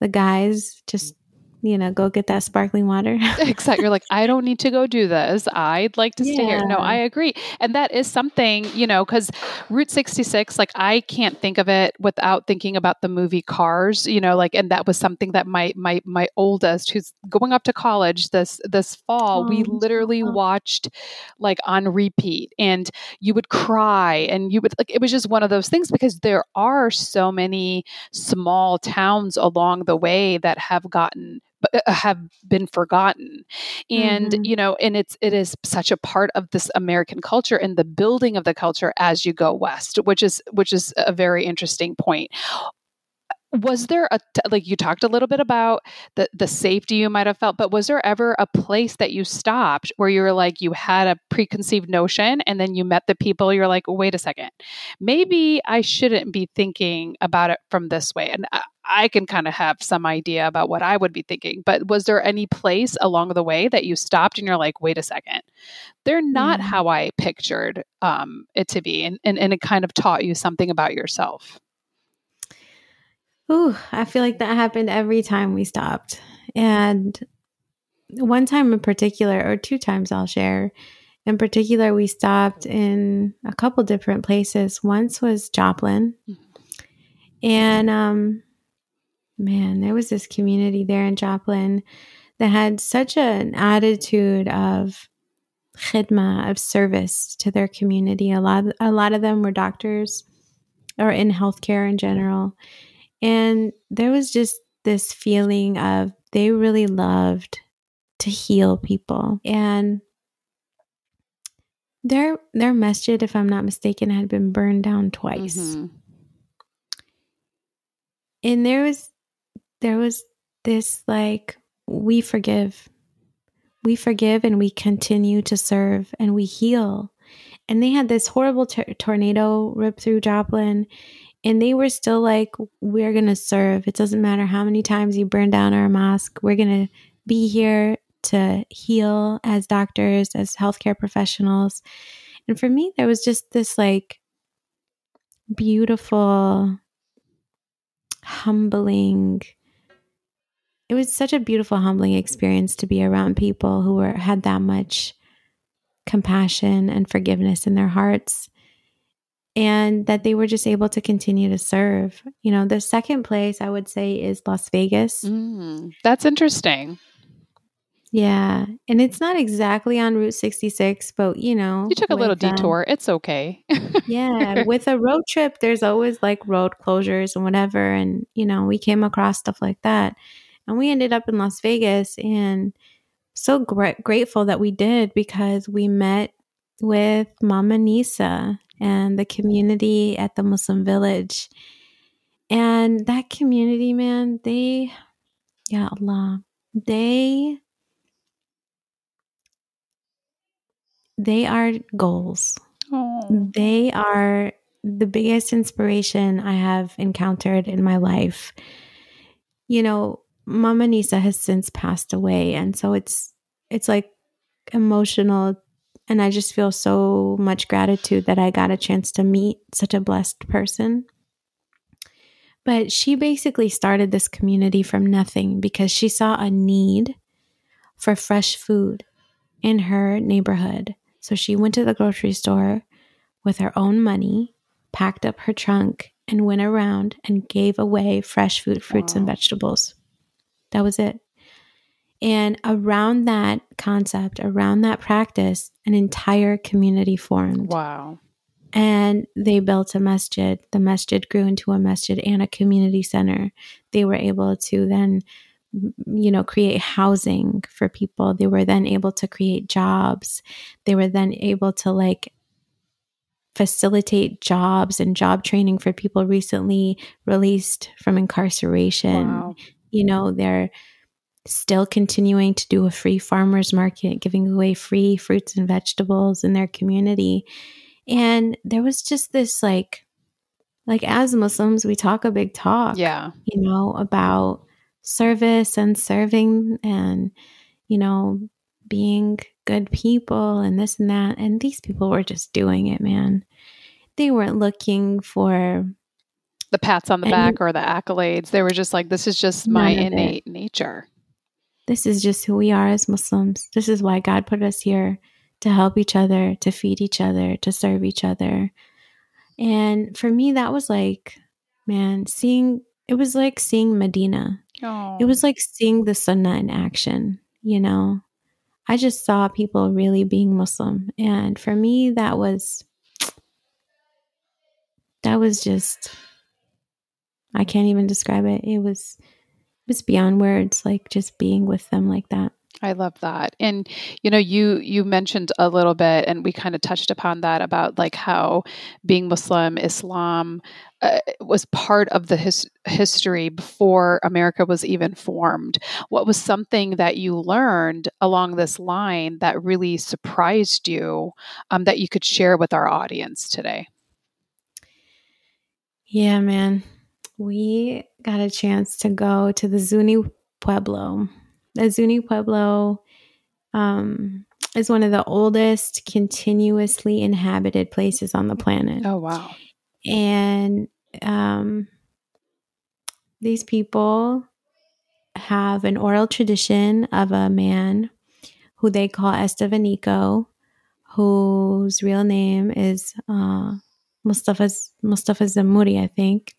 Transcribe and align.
the 0.00 0.08
guys 0.08 0.82
just 0.86 1.14
you 1.64 1.78
know, 1.78 1.90
go 1.90 2.10
get 2.10 2.26
that 2.26 2.42
sparkling 2.42 2.86
water. 2.86 3.18
exactly. 3.38 3.84
You're 3.84 3.90
like, 3.90 4.04
I 4.10 4.26
don't 4.26 4.44
need 4.44 4.58
to 4.58 4.70
go 4.70 4.86
do 4.86 5.08
this. 5.08 5.48
I'd 5.54 5.96
like 5.96 6.14
to 6.16 6.24
stay 6.24 6.44
here. 6.44 6.64
No, 6.66 6.76
I 6.76 6.94
agree. 6.94 7.32
And 7.58 7.74
that 7.74 7.90
is 7.90 8.06
something, 8.06 8.66
you 8.74 8.86
know, 8.86 9.02
because 9.02 9.30
Route 9.70 9.90
66, 9.90 10.58
like 10.58 10.70
I 10.74 11.00
can't 11.00 11.40
think 11.40 11.56
of 11.56 11.66
it 11.66 11.96
without 11.98 12.46
thinking 12.46 12.76
about 12.76 13.00
the 13.00 13.08
movie 13.08 13.40
Cars, 13.40 14.06
you 14.06 14.20
know, 14.20 14.36
like 14.36 14.54
and 14.54 14.70
that 14.70 14.86
was 14.86 14.98
something 14.98 15.32
that 15.32 15.46
my 15.46 15.72
my 15.74 16.02
my 16.04 16.28
oldest 16.36 16.90
who's 16.90 17.14
going 17.30 17.54
up 17.54 17.62
to 17.62 17.72
college 17.72 18.28
this 18.28 18.60
this 18.64 18.96
fall, 18.96 19.44
oh, 19.44 19.48
we 19.48 19.64
literally 19.64 20.22
oh. 20.22 20.32
watched 20.32 20.90
like 21.38 21.58
on 21.64 21.88
repeat 21.88 22.52
and 22.58 22.90
you 23.20 23.32
would 23.32 23.48
cry 23.48 24.16
and 24.28 24.52
you 24.52 24.60
would 24.60 24.74
like 24.78 24.94
it 24.94 25.00
was 25.00 25.10
just 25.10 25.30
one 25.30 25.42
of 25.42 25.48
those 25.48 25.70
things 25.70 25.90
because 25.90 26.20
there 26.20 26.44
are 26.54 26.90
so 26.90 27.32
many 27.32 27.84
small 28.12 28.78
towns 28.78 29.38
along 29.38 29.84
the 29.84 29.96
way 29.96 30.36
that 30.36 30.58
have 30.58 30.90
gotten 30.90 31.40
have 31.86 32.18
been 32.46 32.66
forgotten 32.66 33.44
and 33.90 34.32
mm-hmm. 34.32 34.44
you 34.44 34.56
know 34.56 34.74
and 34.76 34.96
it's 34.96 35.16
it 35.20 35.32
is 35.32 35.54
such 35.64 35.90
a 35.90 35.96
part 35.96 36.30
of 36.34 36.48
this 36.50 36.70
american 36.74 37.20
culture 37.20 37.56
and 37.56 37.76
the 37.76 37.84
building 37.84 38.36
of 38.36 38.44
the 38.44 38.54
culture 38.54 38.92
as 38.98 39.24
you 39.24 39.32
go 39.32 39.52
west 39.52 39.96
which 40.04 40.22
is 40.22 40.42
which 40.52 40.72
is 40.72 40.92
a 40.96 41.12
very 41.12 41.44
interesting 41.44 41.94
point 41.96 42.30
was 43.60 43.86
there 43.86 44.08
a 44.10 44.18
like 44.50 44.66
you 44.66 44.76
talked 44.76 45.04
a 45.04 45.08
little 45.08 45.28
bit 45.28 45.40
about 45.40 45.80
the 46.16 46.28
the 46.32 46.46
safety 46.46 46.96
you 46.96 47.10
might 47.10 47.26
have 47.26 47.38
felt 47.38 47.56
but 47.56 47.70
was 47.70 47.86
there 47.86 48.04
ever 48.04 48.34
a 48.38 48.46
place 48.46 48.96
that 48.96 49.12
you 49.12 49.24
stopped 49.24 49.92
where 49.96 50.08
you 50.08 50.20
were 50.20 50.32
like 50.32 50.60
you 50.60 50.72
had 50.72 51.06
a 51.06 51.16
preconceived 51.30 51.88
notion 51.88 52.40
and 52.42 52.60
then 52.60 52.74
you 52.74 52.84
met 52.84 53.04
the 53.06 53.14
people 53.14 53.52
you're 53.52 53.68
like 53.68 53.84
wait 53.86 54.14
a 54.14 54.18
second 54.18 54.50
maybe 55.00 55.60
i 55.66 55.80
shouldn't 55.80 56.32
be 56.32 56.48
thinking 56.54 57.16
about 57.20 57.50
it 57.50 57.58
from 57.70 57.88
this 57.88 58.14
way 58.14 58.28
and 58.30 58.46
I, 58.52 58.62
I 58.86 59.08
can 59.08 59.26
kind 59.26 59.48
of 59.48 59.54
have 59.54 59.78
some 59.80 60.04
idea 60.04 60.46
about 60.46 60.68
what 60.68 60.82
I 60.82 60.96
would 60.96 61.12
be 61.12 61.22
thinking. 61.22 61.62
But 61.64 61.88
was 61.88 62.04
there 62.04 62.22
any 62.22 62.46
place 62.46 62.96
along 63.00 63.30
the 63.30 63.42
way 63.42 63.68
that 63.68 63.84
you 63.84 63.96
stopped 63.96 64.38
and 64.38 64.46
you're 64.46 64.58
like, 64.58 64.80
wait 64.80 64.98
a 64.98 65.02
second, 65.02 65.40
they're 66.04 66.20
not 66.20 66.60
mm. 66.60 66.64
how 66.64 66.88
I 66.88 67.10
pictured 67.16 67.82
um, 68.02 68.44
it 68.54 68.68
to 68.68 68.82
be? 68.82 69.02
And, 69.04 69.18
and, 69.24 69.38
and 69.38 69.52
it 69.52 69.62
kind 69.62 69.84
of 69.84 69.94
taught 69.94 70.24
you 70.24 70.34
something 70.34 70.70
about 70.70 70.92
yourself. 70.92 71.58
Ooh, 73.52 73.76
I 73.92 74.04
feel 74.04 74.22
like 74.22 74.38
that 74.38 74.56
happened 74.56 74.88
every 74.88 75.22
time 75.22 75.54
we 75.54 75.64
stopped. 75.64 76.20
And 76.54 77.18
one 78.10 78.46
time 78.46 78.72
in 78.72 78.80
particular, 78.80 79.42
or 79.44 79.56
two 79.56 79.78
times 79.78 80.12
I'll 80.12 80.26
share. 80.26 80.72
In 81.26 81.38
particular, 81.38 81.94
we 81.94 82.06
stopped 82.06 82.66
in 82.66 83.34
a 83.46 83.54
couple 83.54 83.82
different 83.84 84.24
places. 84.24 84.82
Once 84.82 85.20
was 85.20 85.48
Joplin. 85.48 86.14
And 87.42 87.90
um, 87.90 88.42
man, 89.38 89.80
there 89.80 89.94
was 89.94 90.08
this 90.08 90.26
community 90.26 90.84
there 90.84 91.04
in 91.04 91.16
Joplin 91.16 91.82
that 92.38 92.48
had 92.48 92.80
such 92.80 93.16
an 93.16 93.54
attitude 93.54 94.48
of 94.48 95.08
khidma, 95.76 96.50
of 96.50 96.58
service 96.58 97.36
to 97.36 97.50
their 97.50 97.68
community. 97.68 98.32
A 98.32 98.40
lot, 98.40 98.64
a 98.80 98.92
lot 98.92 99.12
of 99.12 99.22
them 99.22 99.42
were 99.42 99.50
doctors 99.50 100.24
or 100.98 101.10
in 101.10 101.30
healthcare 101.30 101.88
in 101.88 101.98
general. 101.98 102.54
And 103.24 103.72
there 103.90 104.10
was 104.10 104.30
just 104.30 104.60
this 104.84 105.10
feeling 105.10 105.78
of 105.78 106.12
they 106.32 106.50
really 106.50 106.86
loved 106.86 107.58
to 108.18 108.30
heal 108.30 108.76
people. 108.76 109.40
And 109.46 110.02
their 112.04 112.36
their 112.52 112.74
masjid, 112.74 113.22
if 113.22 113.34
I'm 113.34 113.48
not 113.48 113.64
mistaken, 113.64 114.10
had 114.10 114.28
been 114.28 114.52
burned 114.52 114.84
down 114.84 115.10
twice. 115.10 115.56
Mm-hmm. 115.56 115.86
And 118.42 118.66
there 118.66 118.84
was 118.84 119.08
there 119.80 119.96
was 119.96 120.22
this 120.64 121.02
like 121.08 121.56
we 121.86 122.20
forgive. 122.20 122.90
We 123.84 123.96
forgive 123.96 124.44
and 124.44 124.58
we 124.58 124.68
continue 124.68 125.40
to 125.42 125.56
serve 125.56 126.14
and 126.18 126.34
we 126.34 126.44
heal. 126.44 127.10
And 127.70 127.82
they 127.82 127.90
had 127.90 128.08
this 128.08 128.26
horrible 128.26 128.66
tornado 128.66 129.72
rip 129.74 129.98
through 129.98 130.20
Joplin 130.20 130.86
and 131.44 131.60
they 131.60 131.74
were 131.74 131.90
still 131.90 132.22
like, 132.22 132.54
we're 132.80 133.12
going 133.12 133.26
to 133.26 133.36
serve. 133.36 133.86
It 133.86 133.94
doesn't 133.94 134.22
matter 134.22 134.46
how 134.46 134.64
many 134.64 134.82
times 134.82 135.16
you 135.16 135.26
burn 135.26 135.50
down 135.50 135.74
our 135.74 135.90
mosque. 135.90 136.38
We're 136.42 136.56
going 136.56 136.86
to 136.86 136.92
be 137.26 137.48
here 137.48 137.98
to 138.24 138.64
heal 138.70 139.40
as 139.44 139.66
doctors, 139.66 140.30
as 140.34 140.56
healthcare 140.56 140.98
professionals. 140.98 141.82
And 142.48 142.58
for 142.58 142.68
me, 142.68 142.92
there 142.96 143.06
was 143.06 143.22
just 143.22 143.50
this 143.50 143.76
like 143.76 144.20
beautiful, 145.54 146.78
humbling, 148.22 149.42
it 150.88 150.94
was 150.94 151.12
such 151.12 151.34
a 151.34 151.40
beautiful, 151.40 151.76
humbling 151.76 152.14
experience 152.14 152.74
to 152.76 152.86
be 152.86 153.04
around 153.04 153.36
people 153.36 153.82
who 153.82 153.96
were 153.96 154.12
had 154.12 154.42
that 154.44 154.62
much 154.62 155.14
compassion 156.06 156.88
and 156.88 157.10
forgiveness 157.10 157.66
in 157.66 157.74
their 157.74 157.88
hearts 157.88 158.48
and 159.56 160.06
that 160.06 160.24
they 160.24 160.34
were 160.34 160.46
just 160.46 160.66
able 160.66 160.88
to 160.88 161.00
continue 161.00 161.48
to 161.48 161.58
serve. 161.58 162.22
You 162.42 162.50
know, 162.52 162.66
the 162.66 162.80
second 162.80 163.22
place 163.22 163.60
I 163.60 163.70
would 163.70 163.88
say 163.88 164.14
is 164.14 164.42
Las 164.46 164.68
Vegas. 164.70 165.24
Mm, 165.24 165.92
that's 166.02 166.24
interesting. 166.24 166.98
Yeah. 168.10 168.66
And 168.88 169.00
it's 169.00 169.20
not 169.20 169.36
exactly 169.36 169.98
on 169.98 170.14
Route 170.14 170.34
66, 170.34 171.12
but 171.16 171.36
you 171.36 171.56
know, 171.56 171.86
You 171.88 171.96
took 171.96 172.10
a 172.10 172.14
little 172.14 172.32
um, 172.32 172.38
detour. 172.38 172.84
it's 172.86 173.08
okay. 173.08 173.64
yeah. 174.06 174.62
With 174.66 174.86
a 174.86 174.98
road 174.98 175.22
trip, 175.28 175.58
there's 175.58 175.82
always 175.82 176.22
like 176.22 176.40
road 176.46 176.74
closures 176.80 177.34
and 177.34 177.44
whatever. 177.44 177.92
And, 177.92 178.24
you 178.34 178.46
know, 178.46 178.64
we 178.66 178.78
came 178.78 179.02
across 179.02 179.38
stuff 179.40 179.60
like 179.60 179.82
that. 179.82 180.14
And 180.68 180.78
we 180.78 180.90
ended 180.90 181.12
up 181.12 181.28
in 181.28 181.38
Las 181.38 181.60
Vegas 181.60 182.16
and 182.18 182.72
so 183.34 183.58
gra- 183.58 183.96
grateful 184.02 184.44
that 184.44 184.60
we 184.60 184.70
did 184.70 185.12
because 185.14 185.68
we 185.68 185.88
met 185.88 186.32
with 186.80 187.26
Mama 187.42 187.78
Nisa 187.78 188.60
and 188.84 189.18
the 189.18 189.24
community 189.24 190.16
at 190.18 190.36
the 190.36 190.42
Muslim 190.42 190.84
village. 190.84 191.48
And 192.50 193.06
that 193.06 193.30
community, 193.30 193.94
man, 193.94 194.40
they, 194.44 194.92
yeah, 195.70 195.88
Allah, 195.90 196.44
they, 196.74 197.56
they 201.16 201.46
are 201.46 201.72
goals. 201.96 202.58
oh. 202.92 203.22
They 203.54 203.90
are 203.90 204.52
the 204.82 205.06
biggest 205.06 205.54
inspiration 205.54 206.38
I 206.38 206.52
have 206.52 206.94
encountered 206.98 207.66
in 207.66 207.82
my 207.82 207.96
life. 207.96 208.52
You 209.66 209.82
know, 209.82 210.20
Mama 210.44 210.86
Nisa 210.86 211.20
has 211.20 211.40
since 211.40 211.70
passed 211.70 212.12
away, 212.12 212.52
and 212.52 212.76
so 212.76 212.92
it's 212.92 213.32
it's 213.70 213.88
like 213.88 214.10
emotional 214.74 215.56
and 216.08 216.20
I 216.20 216.30
just 216.30 216.54
feel 216.54 216.70
so 216.70 217.36
much 217.38 217.68
gratitude 217.68 218.26
that 218.26 218.38
I 218.38 218.50
got 218.50 218.70
a 218.70 218.76
chance 218.76 219.10
to 219.12 219.24
meet 219.24 219.58
such 219.72 219.94
a 219.94 220.00
blessed 220.00 220.46
person. 220.48 221.04
But 222.64 222.90
she 222.92 223.14
basically 223.14 223.68
started 223.68 224.10
this 224.10 224.28
community 224.28 224.82
from 224.82 225.06
nothing 225.06 225.60
because 225.60 225.90
she 225.90 226.08
saw 226.08 226.36
a 226.36 226.50
need 226.50 227.14
for 227.96 228.16
fresh 228.16 228.56
food 228.56 229.04
in 229.62 229.80
her 229.80 230.18
neighborhood. 230.20 230.94
So 231.20 231.34
she 231.34 231.56
went 231.56 231.74
to 231.74 231.84
the 231.84 231.94
grocery 231.94 232.32
store 232.32 232.82
with 233.44 233.58
her 233.58 233.72
own 233.78 234.02
money, 234.02 234.54
packed 234.92 235.24
up 235.26 235.40
her 235.40 235.52
trunk, 235.52 236.12
and 236.26 236.46
went 236.46 236.62
around 236.62 237.16
and 237.24 237.48
gave 237.48 237.78
away 237.78 238.20
fresh 238.20 238.62
food, 238.62 238.82
fruits, 238.82 239.14
and 239.14 239.26
vegetables. 239.26 239.94
That 240.70 240.82
was 240.82 240.98
it. 240.98 241.20
And 242.22 242.58
around 242.64 243.26
that 243.26 243.60
concept, 243.76 244.40
around 244.40 244.80
that 244.82 245.00
practice, 245.00 245.70
an 245.86 245.94
entire 245.94 246.56
community 246.56 247.16
formed. 247.16 247.72
Wow. 247.72 248.18
And 248.72 249.26
they 249.36 249.60
built 249.60 249.94
a 249.94 250.00
masjid. 250.00 250.58
The 250.72 250.80
masjid 250.80 251.28
grew 251.28 251.46
into 251.46 251.70
a 251.72 251.78
masjid 251.78 252.18
and 252.20 252.42
a 252.42 252.46
community 252.46 253.02
center. 253.02 253.52
They 253.92 254.04
were 254.04 254.14
able 254.14 254.56
to 254.56 254.86
then, 254.88 255.20
you 255.72 256.30
know, 256.32 256.42
create 256.42 256.80
housing 256.80 257.62
for 257.68 257.88
people. 257.88 258.34
They 258.34 258.48
were 258.48 258.64
then 258.64 258.86
able 258.86 259.12
to 259.12 259.28
create 259.28 259.68
jobs. 259.68 260.42
They 260.86 260.94
were 260.96 261.08
then 261.08 261.32
able 261.34 261.72
to 261.74 261.92
like 261.92 262.32
facilitate 263.54 264.40
jobs 264.40 264.98
and 264.98 265.14
job 265.16 265.44
training 265.44 265.78
for 265.78 265.92
people 265.92 266.26
recently 266.26 266.98
released 267.24 267.90
from 267.98 268.18
incarceration 268.18 269.28
Wow. 269.28 269.54
you 269.92 270.04
know 270.04 270.32
they're 270.32 270.70
still 271.46 271.84
continuing 271.86 272.54
to 272.54 272.66
do 272.68 272.86
a 272.86 272.90
free 272.90 273.18
farmers 273.18 273.72
market 273.72 274.20
giving 274.20 274.50
away 274.52 274.72
free 274.74 275.16
fruits 275.16 275.56
and 275.56 275.68
vegetables 275.68 276.42
in 276.44 276.52
their 276.54 276.66
community 276.66 277.44
and 278.08 278.56
there 278.64 278.82
was 278.82 279.02
just 279.02 279.32
this 279.32 279.62
like 279.62 280.06
like 280.86 281.02
as 281.04 281.34
muslims 281.34 281.84
we 281.84 281.94
talk 281.94 282.24
a 282.24 282.30
big 282.30 282.54
talk 282.54 282.96
Yeah. 282.96 283.30
you 283.44 283.60
know 283.60 283.92
about 283.92 284.62
service 285.02 285.76
and 285.76 285.98
serving 285.98 286.78
and 286.82 287.30
you 287.88 287.98
know 287.98 288.40
being 288.88 289.38
good 289.66 289.90
people 289.90 290.60
and 290.60 290.78
this 290.78 290.98
and 290.98 291.10
that 291.10 291.36
and 291.38 291.60
these 291.60 291.80
people 291.80 292.08
were 292.10 292.22
just 292.22 292.52
doing 292.54 292.86
it 292.86 293.00
man 293.02 293.44
they 294.16 294.30
weren't 294.30 294.58
looking 294.58 295.20
for 295.20 295.86
The 296.70 296.78
pats 296.78 297.10
on 297.10 297.20
the 297.20 297.26
And- 297.26 297.32
back 297.32 297.60
or 297.60 297.72
the 297.72 297.78
accolades. 297.80 298.50
They 298.50 298.62
were 298.62 298.70
just 298.70 298.92
like, 298.92 299.08
this 299.08 299.26
is 299.26 299.38
just 299.40 299.66
my 299.68 299.90
of 299.90 299.98
it. 299.98 300.12
innate 300.12 300.46
nature. 300.46 301.06
This 301.86 302.06
is 302.06 302.22
just 302.22 302.44
who 302.44 302.56
we 302.56 302.72
are 302.72 302.88
as 302.88 303.08
Muslims. 303.08 303.68
This 303.74 303.88
is 303.88 304.02
why 304.02 304.20
God 304.20 304.46
put 304.46 304.62
us 304.62 304.80
here 304.80 305.18
to 305.60 305.70
help 305.70 305.98
each 305.98 306.16
other, 306.16 306.54
to 306.60 306.70
feed 306.70 307.00
each 307.00 307.20
other, 307.20 307.56
to 307.58 307.72
serve 307.72 308.04
each 308.04 308.24
other. 308.24 308.72
And 309.58 310.16
for 310.16 310.30
me, 310.30 310.52
that 310.52 310.72
was 310.72 310.90
like, 310.90 311.38
man, 311.86 312.26
seeing 312.26 312.82
it 313.06 313.14
was 313.14 313.34
like 313.34 313.60
seeing 313.60 313.98
Medina. 313.98 314.62
Oh. 314.82 315.18
It 315.20 315.26
was 315.26 315.42
like 315.42 315.60
seeing 315.60 316.04
the 316.04 316.14
Sunnah 316.14 316.56
in 316.56 316.70
action, 316.70 317.40
you 317.62 317.80
know? 317.80 318.20
I 318.88 318.96
just 318.96 319.24
saw 319.24 319.48
people 319.48 319.92
really 319.92 320.24
being 320.24 320.56
Muslim. 320.56 321.10
And 321.18 321.58
for 321.58 321.74
me, 321.74 322.10
that 322.10 322.38
was, 322.38 322.84
that 325.22 325.36
was 325.36 325.62
just, 325.62 326.14
I 327.54 327.64
can't 327.64 327.86
even 327.86 328.06
describe 328.06 328.44
it. 328.46 328.62
It 328.64 328.78
was, 328.78 329.16
was 329.86 330.02
beyond 330.02 330.40
words, 330.40 330.84
like 330.84 331.08
just 331.08 331.38
being 331.38 331.66
with 331.66 331.88
them 331.90 332.08
like 332.08 332.28
that. 332.30 332.52
I 332.82 332.92
love 332.92 333.18
that. 333.20 333.54
And 333.60 333.88
you 334.22 334.30
know, 334.30 334.38
you 334.38 334.78
you 334.78 335.04
mentioned 335.04 335.52
a 335.58 335.68
little 335.68 335.94
bit 335.94 336.26
and 336.26 336.44
we 336.44 336.52
kind 336.52 336.74
of 336.74 336.80
touched 336.80 337.10
upon 337.10 337.40
that 337.40 337.62
about 337.62 337.98
like 337.98 338.14
how 338.14 338.64
being 339.06 339.28
Muslim, 339.28 339.78
Islam 339.78 340.60
uh, 341.00 341.20
was 341.40 341.64
part 341.66 342.08
of 342.10 342.26
the 342.26 342.36
his- 342.36 342.68
history 342.86 343.48
before 343.48 344.20
America 344.22 344.66
was 344.66 344.84
even 344.84 345.14
formed. 345.14 345.78
What 346.08 346.26
was 346.26 346.36
something 346.36 346.96
that 346.96 347.16
you 347.16 347.36
learned 347.38 348.08
along 348.20 348.56
this 348.56 348.78
line 348.78 349.38
that 349.38 349.62
really 349.62 349.96
surprised 349.96 350.88
you 350.88 351.30
um, 351.70 351.84
that 351.84 352.00
you 352.00 352.08
could 352.08 352.24
share 352.24 352.56
with 352.56 352.74
our 352.74 352.88
audience 352.88 353.48
today? 353.48 353.86
Yeah, 356.06 356.40
man. 356.40 356.82
We 357.36 358.04
got 358.22 358.40
a 358.40 358.50
chance 358.50 358.96
to 358.98 359.08
go 359.08 359.52
to 359.52 359.68
the 359.68 359.78
Zuni 359.78 360.18
Pueblo. 360.60 361.28
The 361.74 361.90
Zuni 361.90 362.20
Pueblo 362.20 363.02
um, 363.72 364.46
is 364.76 364.88
one 364.88 365.02
of 365.02 365.10
the 365.10 365.24
oldest 365.24 366.02
continuously 366.10 367.22
inhabited 367.22 367.90
places 367.90 368.34
on 368.34 368.48
the 368.48 368.56
planet. 368.56 369.04
Oh 369.04 369.18
wow. 369.18 369.50
And 370.06 370.88
um, 371.22 371.88
these 373.40 373.64
people 373.64 374.44
have 375.36 375.84
an 375.84 375.96
oral 375.96 376.26
tradition 376.26 377.04
of 377.06 377.32
a 377.32 377.50
man 377.50 378.10
who 378.76 378.90
they 378.90 379.08
call 379.08 379.32
Estevanico, 379.32 380.46
whose 381.14 382.02
real 382.02 382.24
name 382.24 382.70
is 382.70 383.14
uh, 383.28 383.74
Mustafa 384.24 384.70
Mustafa 385.02 385.44
Zamuri, 385.44 386.02
I 386.02 386.06
think. 386.06 386.53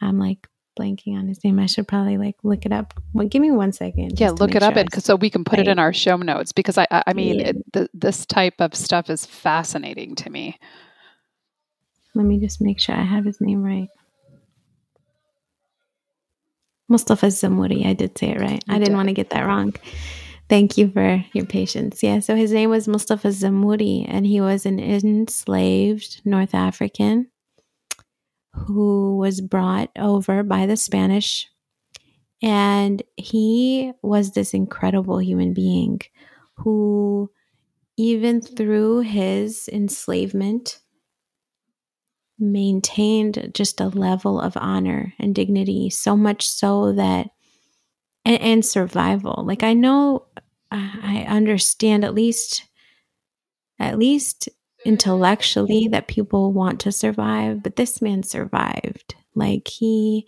I'm 0.00 0.18
like 0.18 0.46
blanking 0.78 1.18
on 1.18 1.26
his 1.28 1.42
name. 1.44 1.58
I 1.58 1.66
should 1.66 1.88
probably 1.88 2.16
like 2.16 2.36
look 2.42 2.64
it 2.64 2.72
up. 2.72 2.94
Well, 3.12 3.28
give 3.28 3.42
me 3.42 3.50
one 3.50 3.72
second. 3.72 4.18
Yeah, 4.18 4.30
look 4.30 4.54
it 4.54 4.62
up 4.62 4.74
sure 4.74 4.80
and 4.80 5.02
so 5.02 5.16
we 5.16 5.30
can 5.30 5.44
put 5.44 5.58
it 5.58 5.68
in 5.68 5.78
our 5.78 5.92
show 5.92 6.16
notes 6.16 6.52
because 6.52 6.78
I 6.78 6.86
I, 6.90 7.02
I 7.08 7.12
mean 7.12 7.40
Yeah. 7.40 7.48
it, 7.48 7.56
th- 7.72 7.90
this 7.92 8.24
type 8.26 8.54
of 8.60 8.74
stuff 8.74 9.10
is 9.10 9.26
fascinating 9.26 10.14
to 10.16 10.30
me. 10.30 10.58
Let 12.14 12.24
me 12.26 12.38
just 12.40 12.60
make 12.60 12.80
sure 12.80 12.94
I 12.94 13.02
have 13.02 13.24
his 13.24 13.40
name 13.40 13.62
right. 13.62 13.88
Mustafa 16.88 17.26
Zamuri. 17.26 17.86
I 17.86 17.92
did 17.92 18.18
say 18.18 18.30
it 18.30 18.40
right. 18.40 18.62
You 18.66 18.74
I 18.74 18.78
didn't 18.78 18.88
did. 18.92 18.96
want 18.96 19.08
to 19.08 19.14
get 19.14 19.30
that 19.30 19.46
wrong. 19.46 19.74
Thank 20.48 20.76
you 20.76 20.90
for 20.90 21.24
your 21.32 21.46
patience. 21.46 22.02
Yeah, 22.02 22.18
so 22.18 22.34
his 22.34 22.50
name 22.50 22.70
was 22.70 22.88
Mustafa 22.88 23.28
Zamuri, 23.28 24.04
and 24.08 24.26
he 24.26 24.40
was 24.40 24.66
an 24.66 24.80
enslaved 24.80 26.20
North 26.24 26.52
African 26.54 27.29
who 28.52 29.16
was 29.18 29.40
brought 29.40 29.90
over 29.96 30.42
by 30.42 30.66
the 30.66 30.76
Spanish. 30.76 31.48
And 32.42 33.02
he 33.16 33.92
was 34.02 34.32
this 34.32 34.54
incredible 34.54 35.20
human 35.20 35.52
being 35.52 36.00
who, 36.56 37.30
even 37.96 38.40
through 38.40 39.00
his 39.00 39.68
enslavement, 39.72 40.80
maintained 42.40 43.50
just 43.54 43.80
a 43.80 43.88
level 43.88 44.40
of 44.40 44.56
honor 44.56 45.12
and 45.18 45.34
dignity 45.34 45.90
so 45.90 46.16
much 46.16 46.48
so 46.48 46.92
that 46.92 47.28
and, 48.24 48.40
and 48.40 48.64
survival 48.64 49.44
like 49.46 49.62
i 49.62 49.74
know 49.74 50.24
i 50.72 51.26
understand 51.28 52.02
at 52.02 52.14
least 52.14 52.64
at 53.78 53.98
least 53.98 54.48
intellectually 54.84 55.88
that 55.88 56.08
people 56.08 56.52
want 56.52 56.80
to 56.80 56.92
survive 56.92 57.62
but 57.62 57.76
this 57.76 58.00
man 58.00 58.22
survived 58.22 59.14
like 59.34 59.68
he 59.68 60.26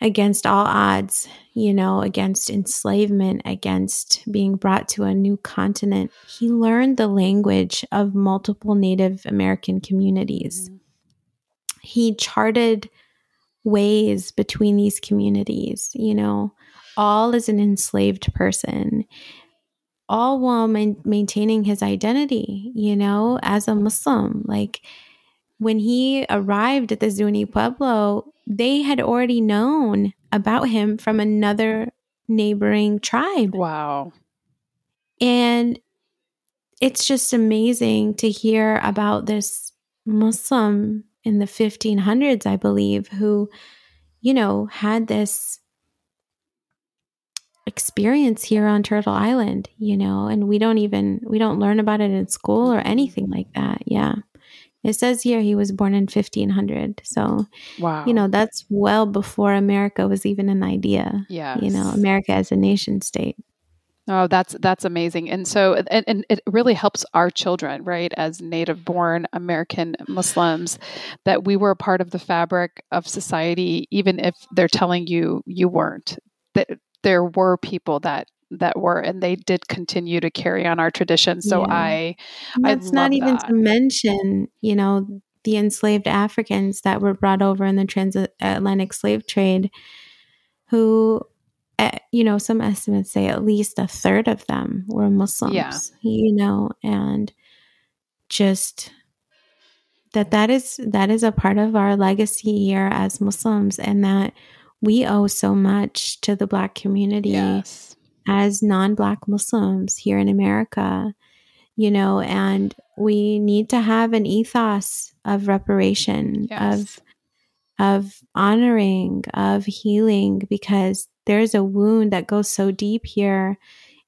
against 0.00 0.46
all 0.46 0.66
odds, 0.66 1.28
you 1.54 1.74
know, 1.74 2.02
against 2.02 2.50
enslavement, 2.50 3.42
against 3.44 4.30
being 4.30 4.56
brought 4.56 4.88
to 4.88 5.04
a 5.04 5.14
new 5.14 5.36
continent. 5.38 6.12
He 6.26 6.48
learned 6.50 6.96
the 6.96 7.08
language 7.08 7.84
of 7.90 8.14
multiple 8.14 8.74
Native 8.74 9.22
American 9.26 9.80
communities. 9.80 10.68
Mm-hmm. 10.68 10.76
He 11.82 12.14
charted 12.14 12.88
ways 13.64 14.30
between 14.30 14.76
these 14.76 15.00
communities, 15.00 15.90
you 15.94 16.14
know, 16.14 16.52
all 16.96 17.34
as 17.34 17.48
an 17.48 17.58
enslaved 17.60 18.32
person, 18.34 19.04
all 20.08 20.40
while 20.40 20.68
man- 20.68 21.00
maintaining 21.04 21.64
his 21.64 21.82
identity, 21.82 22.72
you 22.74 22.96
know, 22.96 23.38
as 23.42 23.68
a 23.68 23.74
Muslim. 23.74 24.42
Like 24.46 24.80
when 25.58 25.78
he 25.78 26.24
arrived 26.30 26.92
at 26.92 27.00
the 27.00 27.10
Zuni 27.10 27.44
Pueblo, 27.44 28.32
they 28.46 28.82
had 28.82 29.00
already 29.00 29.40
known 29.40 30.14
about 30.32 30.68
him 30.68 30.96
from 30.96 31.20
another 31.20 31.92
neighboring 32.28 33.00
tribe. 33.00 33.54
Wow. 33.54 34.12
And 35.20 35.78
it's 36.80 37.06
just 37.06 37.32
amazing 37.32 38.14
to 38.14 38.30
hear 38.30 38.80
about 38.82 39.26
this 39.26 39.72
Muslim 40.06 41.04
in 41.24 41.38
the 41.38 41.46
1500s, 41.46 42.46
I 42.46 42.56
believe, 42.56 43.08
who, 43.08 43.50
you 44.20 44.32
know, 44.32 44.66
had 44.66 45.08
this 45.08 45.60
experience 47.68 48.42
here 48.42 48.66
on 48.66 48.82
Turtle 48.82 49.12
Island, 49.12 49.68
you 49.78 49.96
know, 49.96 50.26
and 50.26 50.48
we 50.48 50.58
don't 50.58 50.78
even 50.78 51.20
we 51.24 51.38
don't 51.38 51.60
learn 51.60 51.78
about 51.78 52.00
it 52.00 52.10
in 52.10 52.26
school 52.28 52.72
or 52.72 52.80
anything 52.80 53.30
like 53.30 53.52
that. 53.54 53.82
Yeah. 53.86 54.16
It 54.84 54.94
says 54.94 55.22
here 55.22 55.40
he 55.40 55.54
was 55.54 55.72
born 55.72 55.94
in 55.94 56.04
1500. 56.04 57.02
So, 57.04 57.46
wow. 57.78 58.04
you 58.06 58.14
know, 58.14 58.28
that's 58.28 58.64
well 58.70 59.06
before 59.06 59.52
America 59.52 60.08
was 60.08 60.24
even 60.24 60.48
an 60.48 60.62
idea. 60.62 61.26
Yeah. 61.28 61.58
You 61.60 61.70
know, 61.70 61.90
America 61.90 62.32
as 62.32 62.50
a 62.50 62.56
nation 62.56 63.00
state. 63.02 63.36
Oh, 64.10 64.26
that's 64.26 64.56
that's 64.60 64.86
amazing, 64.86 65.28
and 65.28 65.46
so 65.46 65.74
and, 65.74 66.04
and 66.06 66.24
it 66.30 66.40
really 66.46 66.72
helps 66.72 67.04
our 67.12 67.28
children, 67.30 67.84
right? 67.84 68.10
As 68.16 68.40
native-born 68.40 69.26
American 69.34 69.96
Muslims, 70.08 70.78
that 71.26 71.44
we 71.44 71.56
were 71.56 71.72
a 71.72 71.76
part 71.76 72.00
of 72.00 72.10
the 72.10 72.18
fabric 72.18 72.82
of 72.90 73.06
society, 73.06 73.86
even 73.90 74.18
if 74.18 74.34
they're 74.50 74.66
telling 74.66 75.08
you 75.08 75.42
you 75.44 75.68
weren't. 75.68 76.18
That 76.54 76.68
there 77.02 77.24
were 77.24 77.56
people 77.56 78.00
that 78.00 78.28
that 78.50 78.78
were 78.78 78.98
and 78.98 79.22
they 79.22 79.36
did 79.36 79.68
continue 79.68 80.20
to 80.20 80.30
carry 80.30 80.66
on 80.66 80.80
our 80.80 80.90
tradition 80.90 81.42
so 81.42 81.60
yeah. 81.60 81.74
i 81.74 82.16
that's 82.60 82.88
I 82.88 82.90
not 82.92 83.12
even 83.12 83.34
that. 83.34 83.46
to 83.46 83.52
mention 83.52 84.48
you 84.60 84.74
know 84.74 85.06
the 85.44 85.56
enslaved 85.56 86.08
africans 86.08 86.80
that 86.80 87.00
were 87.00 87.14
brought 87.14 87.42
over 87.42 87.64
in 87.64 87.76
the 87.76 87.84
transatlantic 87.84 88.92
slave 88.94 89.26
trade 89.26 89.70
who 90.68 91.20
eh, 91.78 91.98
you 92.10 92.24
know 92.24 92.38
some 92.38 92.62
estimates 92.62 93.12
say 93.12 93.26
at 93.26 93.44
least 93.44 93.78
a 93.78 93.86
third 93.86 94.28
of 94.28 94.46
them 94.46 94.86
were 94.88 95.10
muslims 95.10 95.54
yeah. 95.54 95.72
you 96.00 96.34
know 96.34 96.70
and 96.82 97.32
just 98.30 98.92
that 100.14 100.30
that 100.30 100.48
is 100.48 100.80
that 100.86 101.10
is 101.10 101.22
a 101.22 101.32
part 101.32 101.58
of 101.58 101.76
our 101.76 101.96
legacy 101.96 102.64
here 102.64 102.88
as 102.92 103.20
muslims 103.20 103.78
and 103.78 104.02
that 104.02 104.32
we 104.80 105.04
owe 105.04 105.26
so 105.26 105.54
much 105.54 106.20
to 106.20 106.36
the 106.36 106.46
black 106.46 106.74
community 106.74 107.30
yes 107.30 107.96
as 108.28 108.62
non 108.62 108.94
Black 108.94 109.26
Muslims 109.26 109.96
here 109.96 110.18
in 110.18 110.28
America, 110.28 111.14
you 111.74 111.90
know, 111.90 112.20
and 112.20 112.74
we 112.96 113.38
need 113.38 113.70
to 113.70 113.80
have 113.80 114.12
an 114.12 114.26
ethos 114.26 115.14
of 115.24 115.48
reparation, 115.48 116.46
yes. 116.50 116.80
of 116.80 117.00
of 117.80 118.20
honoring, 118.34 119.24
of 119.34 119.64
healing, 119.64 120.42
because 120.50 121.08
there's 121.26 121.54
a 121.54 121.64
wound 121.64 122.12
that 122.12 122.26
goes 122.26 122.48
so 122.48 122.70
deep 122.70 123.06
here. 123.06 123.58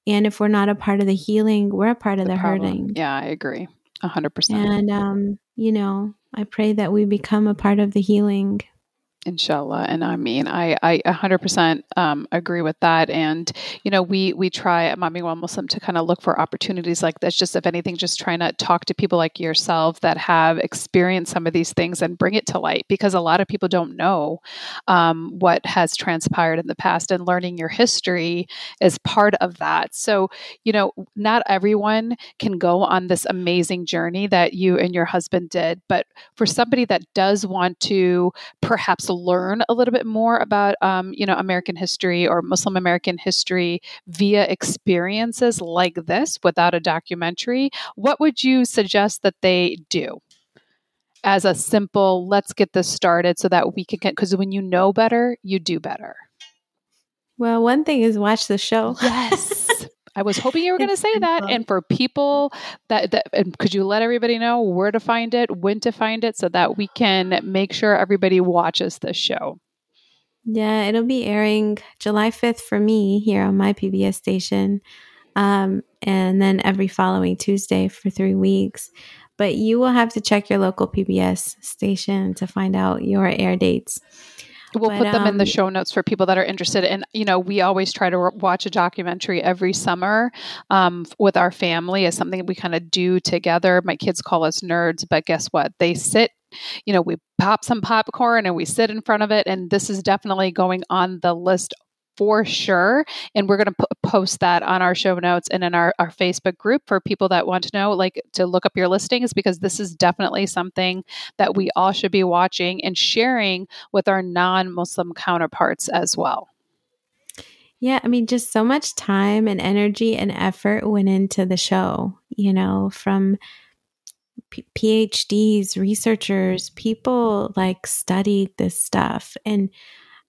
And 0.07 0.27
if 0.27 0.41
we're 0.41 0.49
not 0.49 0.69
a 0.69 0.75
part 0.75 1.01
of 1.01 1.07
the 1.07 1.15
healing, 1.15 1.71
we're 1.71 1.91
a 1.91 1.95
part 1.95 2.19
of 2.19 2.27
the, 2.27 2.33
the 2.33 2.39
hurting. 2.39 2.93
Yeah, 2.97 3.15
I 3.15 3.27
agree. 3.27 3.69
A 4.03 4.09
hundred 4.09 4.31
percent. 4.31 4.69
And 4.69 4.91
um, 4.91 5.39
you 5.57 5.73
know, 5.73 6.15
I 6.35 6.45
pray 6.45 6.75
that 6.75 6.93
we 6.93 7.07
become 7.07 7.47
a 7.47 7.55
part 7.55 7.79
of 7.79 7.93
the 7.93 8.01
healing 8.01 8.61
Inshallah. 9.27 9.85
And 9.87 10.03
I 10.03 10.17
mean, 10.17 10.49
I, 10.49 10.79
I 10.83 11.03
100% 11.05 11.83
um, 11.99 12.27
agree 12.33 12.63
with 12.63 12.81
that. 12.81 13.11
And, 13.11 13.53
you 13.85 13.91
know, 13.91 14.03
we, 14.03 14.33
we 14.33 14.49
try 14.49 14.87
at 14.87 14.99
Momming 14.99 15.25
While 15.25 15.37
Muslim 15.37 15.69
to 15.69 15.81
kind 15.81 15.99
of 15.99 16.07
look 16.07 16.23
for 16.23 16.41
opportunities 16.41 17.03
like 17.03 17.21
this, 17.21 17.37
just 17.37 17.55
if 17.55 17.67
anything, 17.67 17.97
just 17.97 18.19
trying 18.19 18.39
to 18.39 18.53
talk 18.53 18.87
to 18.87 18.95
people 18.95 19.19
like 19.19 19.39
yourself 19.39 20.01
that 20.01 20.17
have 20.17 20.57
experienced 20.57 21.33
some 21.33 21.47
of 21.47 21.53
these 21.53 21.75
things 21.75 22.01
and 22.01 22.17
bring 22.17 22.33
it 22.33 22.47
to 22.47 22.59
light 22.59 22.87
because 22.89 23.13
a 23.13 23.21
lot 23.21 23.43
of 23.43 23.47
people 23.47 23.69
don't 23.69 23.95
know 23.95 24.39
um, 24.89 25.39
what 25.39 25.67
has 25.67 25.95
transpired 25.95 26.59
in 26.59 26.67
the 26.67 26.75
past 26.75 27.11
and 27.11 27.27
learning 27.27 27.59
your 27.59 27.69
history 27.69 28.47
is 28.81 28.97
part 28.99 29.35
of 29.43 29.59
that. 29.59 29.95
So, 29.95 30.31
you 30.65 30.73
know, 30.73 30.93
not 31.15 31.43
everyone 31.47 32.17
can 32.39 32.57
go 32.57 32.81
on 32.81 33.09
this 33.09 33.27
amazing 33.29 33.85
journey 33.85 34.27
that 34.29 34.55
you 34.55 34.79
and 34.79 34.95
your 34.95 35.05
husband 35.05 35.51
did, 35.51 35.83
but 35.91 36.07
for 36.37 36.47
somebody 36.47 36.87
that 36.87 37.03
does 37.13 37.45
want 37.45 37.79
to 37.81 38.33
perhaps 38.63 39.10
learn 39.13 39.63
a 39.69 39.75
little 39.75 39.93
bit 39.93 40.07
more 40.07 40.39
about, 40.39 40.75
um, 40.83 41.13
you 41.15 41.27
know, 41.27 41.35
American 41.35 41.77
history 41.77 42.27
or 42.27 42.43
Muslim 42.43 42.77
American 42.77 43.19
history 43.19 43.81
via 44.07 44.45
experiences 44.45 45.61
like 45.61 45.95
this 45.95 46.39
without 46.43 46.75
a 46.75 46.81
documentary, 46.81 47.71
what 47.97 48.21
would 48.21 48.43
you 48.43 48.65
suggest 48.65 49.23
that 49.23 49.35
they 49.41 49.77
do? 49.89 50.21
As 51.23 51.45
a 51.45 51.55
simple, 51.55 52.27
let's 52.27 52.53
get 52.53 52.73
this 52.73 52.89
started 52.89 53.39
so 53.39 53.49
that 53.49 53.75
we 53.75 53.85
can 53.85 53.99
get, 54.01 54.13
because 54.13 54.35
when 54.35 54.53
you 54.53 54.63
know 54.63 54.93
better, 54.93 55.37
you 55.43 55.59
do 55.59 55.79
better. 55.79 56.17
Well, 57.37 57.63
one 57.63 57.85
thing 57.85 58.03
is 58.03 58.19
watch 58.19 58.49
the 58.49 58.59
show. 58.59 58.97
Yes. 59.01 59.69
I 60.21 60.23
was 60.23 60.37
hoping 60.37 60.63
you 60.63 60.73
were 60.73 60.79
going 60.79 60.91
to 60.91 60.99
say 60.99 61.19
that. 61.19 61.49
And 61.49 61.67
for 61.67 61.81
people 61.81 62.53
that, 62.91 63.11
that 63.13 63.29
and 63.33 63.57
could 63.57 63.73
you 63.73 63.85
let 63.85 64.03
everybody 64.03 64.39
know 64.39 64.61
where 64.61 64.91
to 64.91 65.01
find 65.01 65.33
it, 65.33 65.57
when 65.57 65.81
to 65.81 65.93
find 65.93 66.25
it, 66.25 66.37
so 66.37 66.51
that 66.51 66.77
we 66.77 66.89
can 66.89 67.41
make 67.43 67.73
sure 67.73 67.97
everybody 67.97 68.39
watches 68.39 68.99
this 68.99 69.17
show? 69.17 69.59
Yeah, 70.45 70.83
it'll 70.83 71.07
be 71.07 71.25
airing 71.25 71.79
July 72.01 72.31
5th 72.31 72.61
for 72.61 72.79
me 72.79 73.21
here 73.21 73.43
on 73.45 73.57
my 73.57 73.73
PBS 73.73 74.15
station. 74.15 74.83
Um, 75.37 75.83
and 76.03 76.41
then 76.41 76.61
every 76.65 76.89
following 76.89 77.39
Tuesday 77.39 77.89
for 77.89 78.11
three 78.11 78.35
weeks. 78.35 78.91
But 79.39 79.55
you 79.55 79.81
will 79.81 79.93
have 79.93 80.11
to 80.11 80.21
check 80.21 80.51
your 80.51 80.59
local 80.59 80.87
PBS 80.87 81.57
station 81.65 82.35
to 82.35 82.47
find 82.47 82.77
out 82.77 83.05
your 83.05 83.27
air 83.27 83.57
dates. 83.57 83.99
We'll 84.75 84.91
but, 84.91 84.99
put 84.99 85.13
them 85.13 85.23
um, 85.23 85.29
in 85.29 85.37
the 85.39 85.43
um, 85.43 85.47
show 85.47 85.69
notes 85.69 85.93
for 85.93 86.03
people 86.03 86.27
that 86.27 86.39
are 86.39 86.45
interested. 86.45 86.85
And, 86.85 87.05
you 87.13 87.25
know, 87.25 87.39
we 87.39 87.61
always 87.61 87.93
try 87.93 88.11
to 88.11 88.31
watch 88.35 88.67
a 88.67 88.71
documentary 88.71 89.43
every 89.43 89.73
summer 89.73 90.31
um, 90.71 91.07
with 91.19 91.37
our 91.37 91.51
family 91.51 92.07
as 92.07 92.17
something 92.17 92.47
we 92.47 92.55
kind 92.55 92.75
of 92.75 92.91
do 92.91 93.21
together. 93.21 93.83
My 93.85 93.97
kids 93.97 94.23
call 94.23 94.45
us 94.45 94.61
nerds, 94.61 95.05
but 95.09 95.27
guess 95.27 95.49
what? 95.49 95.73
They 95.79 95.95
sit 95.95 96.31
you 96.85 96.93
know, 96.93 97.01
we 97.01 97.17
pop 97.39 97.65
some 97.65 97.81
popcorn 97.81 98.47
and 98.47 98.55
we 98.55 98.65
sit 98.65 98.91
in 98.91 99.03
front 99.03 99.23
of 99.23 99.31
it. 99.31 99.47
And 99.47 99.71
this 99.71 99.91
is 99.91 100.03
definitely 100.03 100.51
going 100.51 100.83
on 100.91 101.21
the 101.23 101.35
list 101.35 101.75
for 102.21 102.45
sure. 102.45 103.07
And 103.35 103.49
we're 103.49 103.57
going 103.57 103.69
to 103.69 103.73
p- 103.73 103.87
post 104.03 104.41
that 104.41 104.63
on 104.63 104.83
our 104.83 104.95
show 104.95 105.15
notes 105.15 105.49
and 105.51 105.65
in 105.65 105.75
our, 105.75 105.95
our 105.99 106.11
Facebook 106.11 106.59
group 106.59 106.83
for 106.87 107.01
people 107.01 107.31
that 107.31 107.47
want 107.47 107.65
to 107.65 107.71
know, 107.73 107.93
like 107.93 108.21
to 108.33 108.45
look 108.45 108.67
up 108.67 108.77
your 108.77 108.89
listings, 108.89 109.33
because 109.33 109.61
this 109.61 109.81
is 109.81 109.95
definitely 109.95 110.45
something 110.45 111.03
that 111.39 111.57
we 111.57 111.71
all 111.77 111.93
should 111.93 112.13
be 112.13 112.23
watching 112.23 112.85
and 112.85 112.99
sharing 112.99 113.67
with 113.91 114.07
our 114.07 114.21
non 114.21 114.71
Muslim 114.71 115.15
counterparts 115.15 115.89
as 115.89 116.15
well. 116.15 116.49
Yeah, 117.79 118.01
I 118.05 118.09
mean, 118.09 118.27
just 118.27 118.53
so 118.53 118.65
much 118.65 118.95
time 118.97 119.49
and 119.49 119.59
energy 119.59 120.15
and 120.15 120.31
effort 120.31 120.87
went 120.87 121.09
into 121.09 121.47
the 121.47 121.57
show, 121.57 122.19
you 122.29 122.53
know, 122.53 122.91
from 122.93 123.39
P- 124.51 124.67
PhDs, 124.75 125.75
researchers, 125.81 126.69
people 126.69 127.55
like 127.57 127.87
studied 127.87 128.51
this 128.59 128.79
stuff. 128.79 129.39
And 129.47 129.71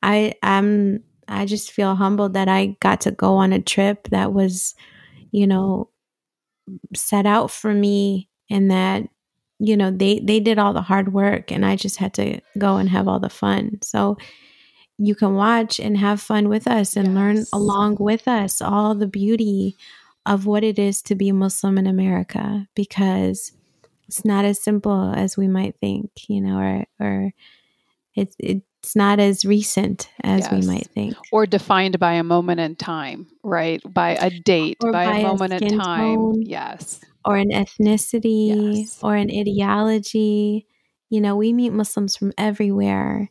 I 0.02 0.36
am 0.42 1.04
I 1.28 1.46
just 1.46 1.72
feel 1.72 1.96
humbled 1.96 2.34
that 2.34 2.48
I 2.48 2.78
got 2.80 3.02
to 3.02 3.12
go 3.12 3.36
on 3.36 3.54
a 3.54 3.62
trip 3.62 4.10
that 4.10 4.34
was, 4.34 4.76
you 5.32 5.48
know, 5.48 5.90
set 6.96 7.26
out 7.26 7.52
for 7.52 7.74
me 7.74 8.30
and 8.50 8.72
that 8.72 9.04
you 9.60 9.78
know 9.78 9.92
they 9.92 10.20
they 10.20 10.40
did 10.40 10.58
all 10.58 10.74
the 10.74 10.82
hard 10.82 11.14
work 11.14 11.52
and 11.52 11.66
I 11.66 11.76
just 11.76 11.98
had 11.98 12.14
to 12.16 12.42
go 12.58 12.78
and 12.78 12.90
have 12.90 13.08
all 13.08 13.20
the 13.20 13.30
fun. 13.30 13.80
So 13.82 14.18
you 14.98 15.16
can 15.16 15.36
watch 15.36 15.80
and 15.80 15.98
have 15.98 16.22
fun 16.22 16.48
with 16.48 16.68
us 16.68 16.96
and 16.96 17.08
yes. 17.08 17.16
learn 17.16 17.46
along 17.54 17.98
with 18.00 18.28
us 18.28 18.62
all 18.62 18.94
the 18.94 19.08
beauty 19.08 19.76
of 20.26 20.46
what 20.46 20.64
it 20.64 20.78
is 20.78 21.02
to 21.02 21.16
be 21.16 21.32
Muslim 21.32 21.78
in 21.78 21.88
America 21.88 22.68
because 22.76 23.52
it's 24.08 24.24
not 24.24 24.46
as 24.46 24.62
simple 24.62 25.14
as 25.16 25.38
we 25.38 25.48
might 25.48 25.76
think, 25.80 26.12
you 26.28 26.42
know, 26.42 26.58
or 26.60 26.86
or 27.00 27.32
it's 28.16 28.36
it's 28.40 28.96
not 28.96 29.20
as 29.20 29.46
recent 29.46 30.10
as 30.24 30.42
yes. 30.42 30.52
we 30.52 30.68
might 30.68 30.88
think. 30.94 31.16
Or 31.32 31.46
defined 31.46 32.00
by 32.00 32.14
a 32.14 32.24
moment 32.24 32.60
in 32.60 32.76
time, 32.76 33.28
right? 33.44 33.82
By 33.92 34.12
a 34.16 34.30
date, 34.30 34.78
by, 34.80 34.92
by, 34.92 35.18
a 35.18 35.24
moment 35.24 35.54
in 35.62 35.80
time. 35.80 36.16
Tone, 36.16 36.42
yes. 36.42 37.00
Or 37.24 37.38
an 37.38 37.52
ethnicity 37.52 38.78
yes. 38.80 39.00
or 39.04 39.16
an 39.16 39.30
ideology. 39.30 40.66
You 41.10 41.22
know, 41.22 41.36
we 41.36 41.54
meet 41.54 41.72
Muslims 41.72 42.18
from 42.18 42.34
everywhere. 42.38 43.30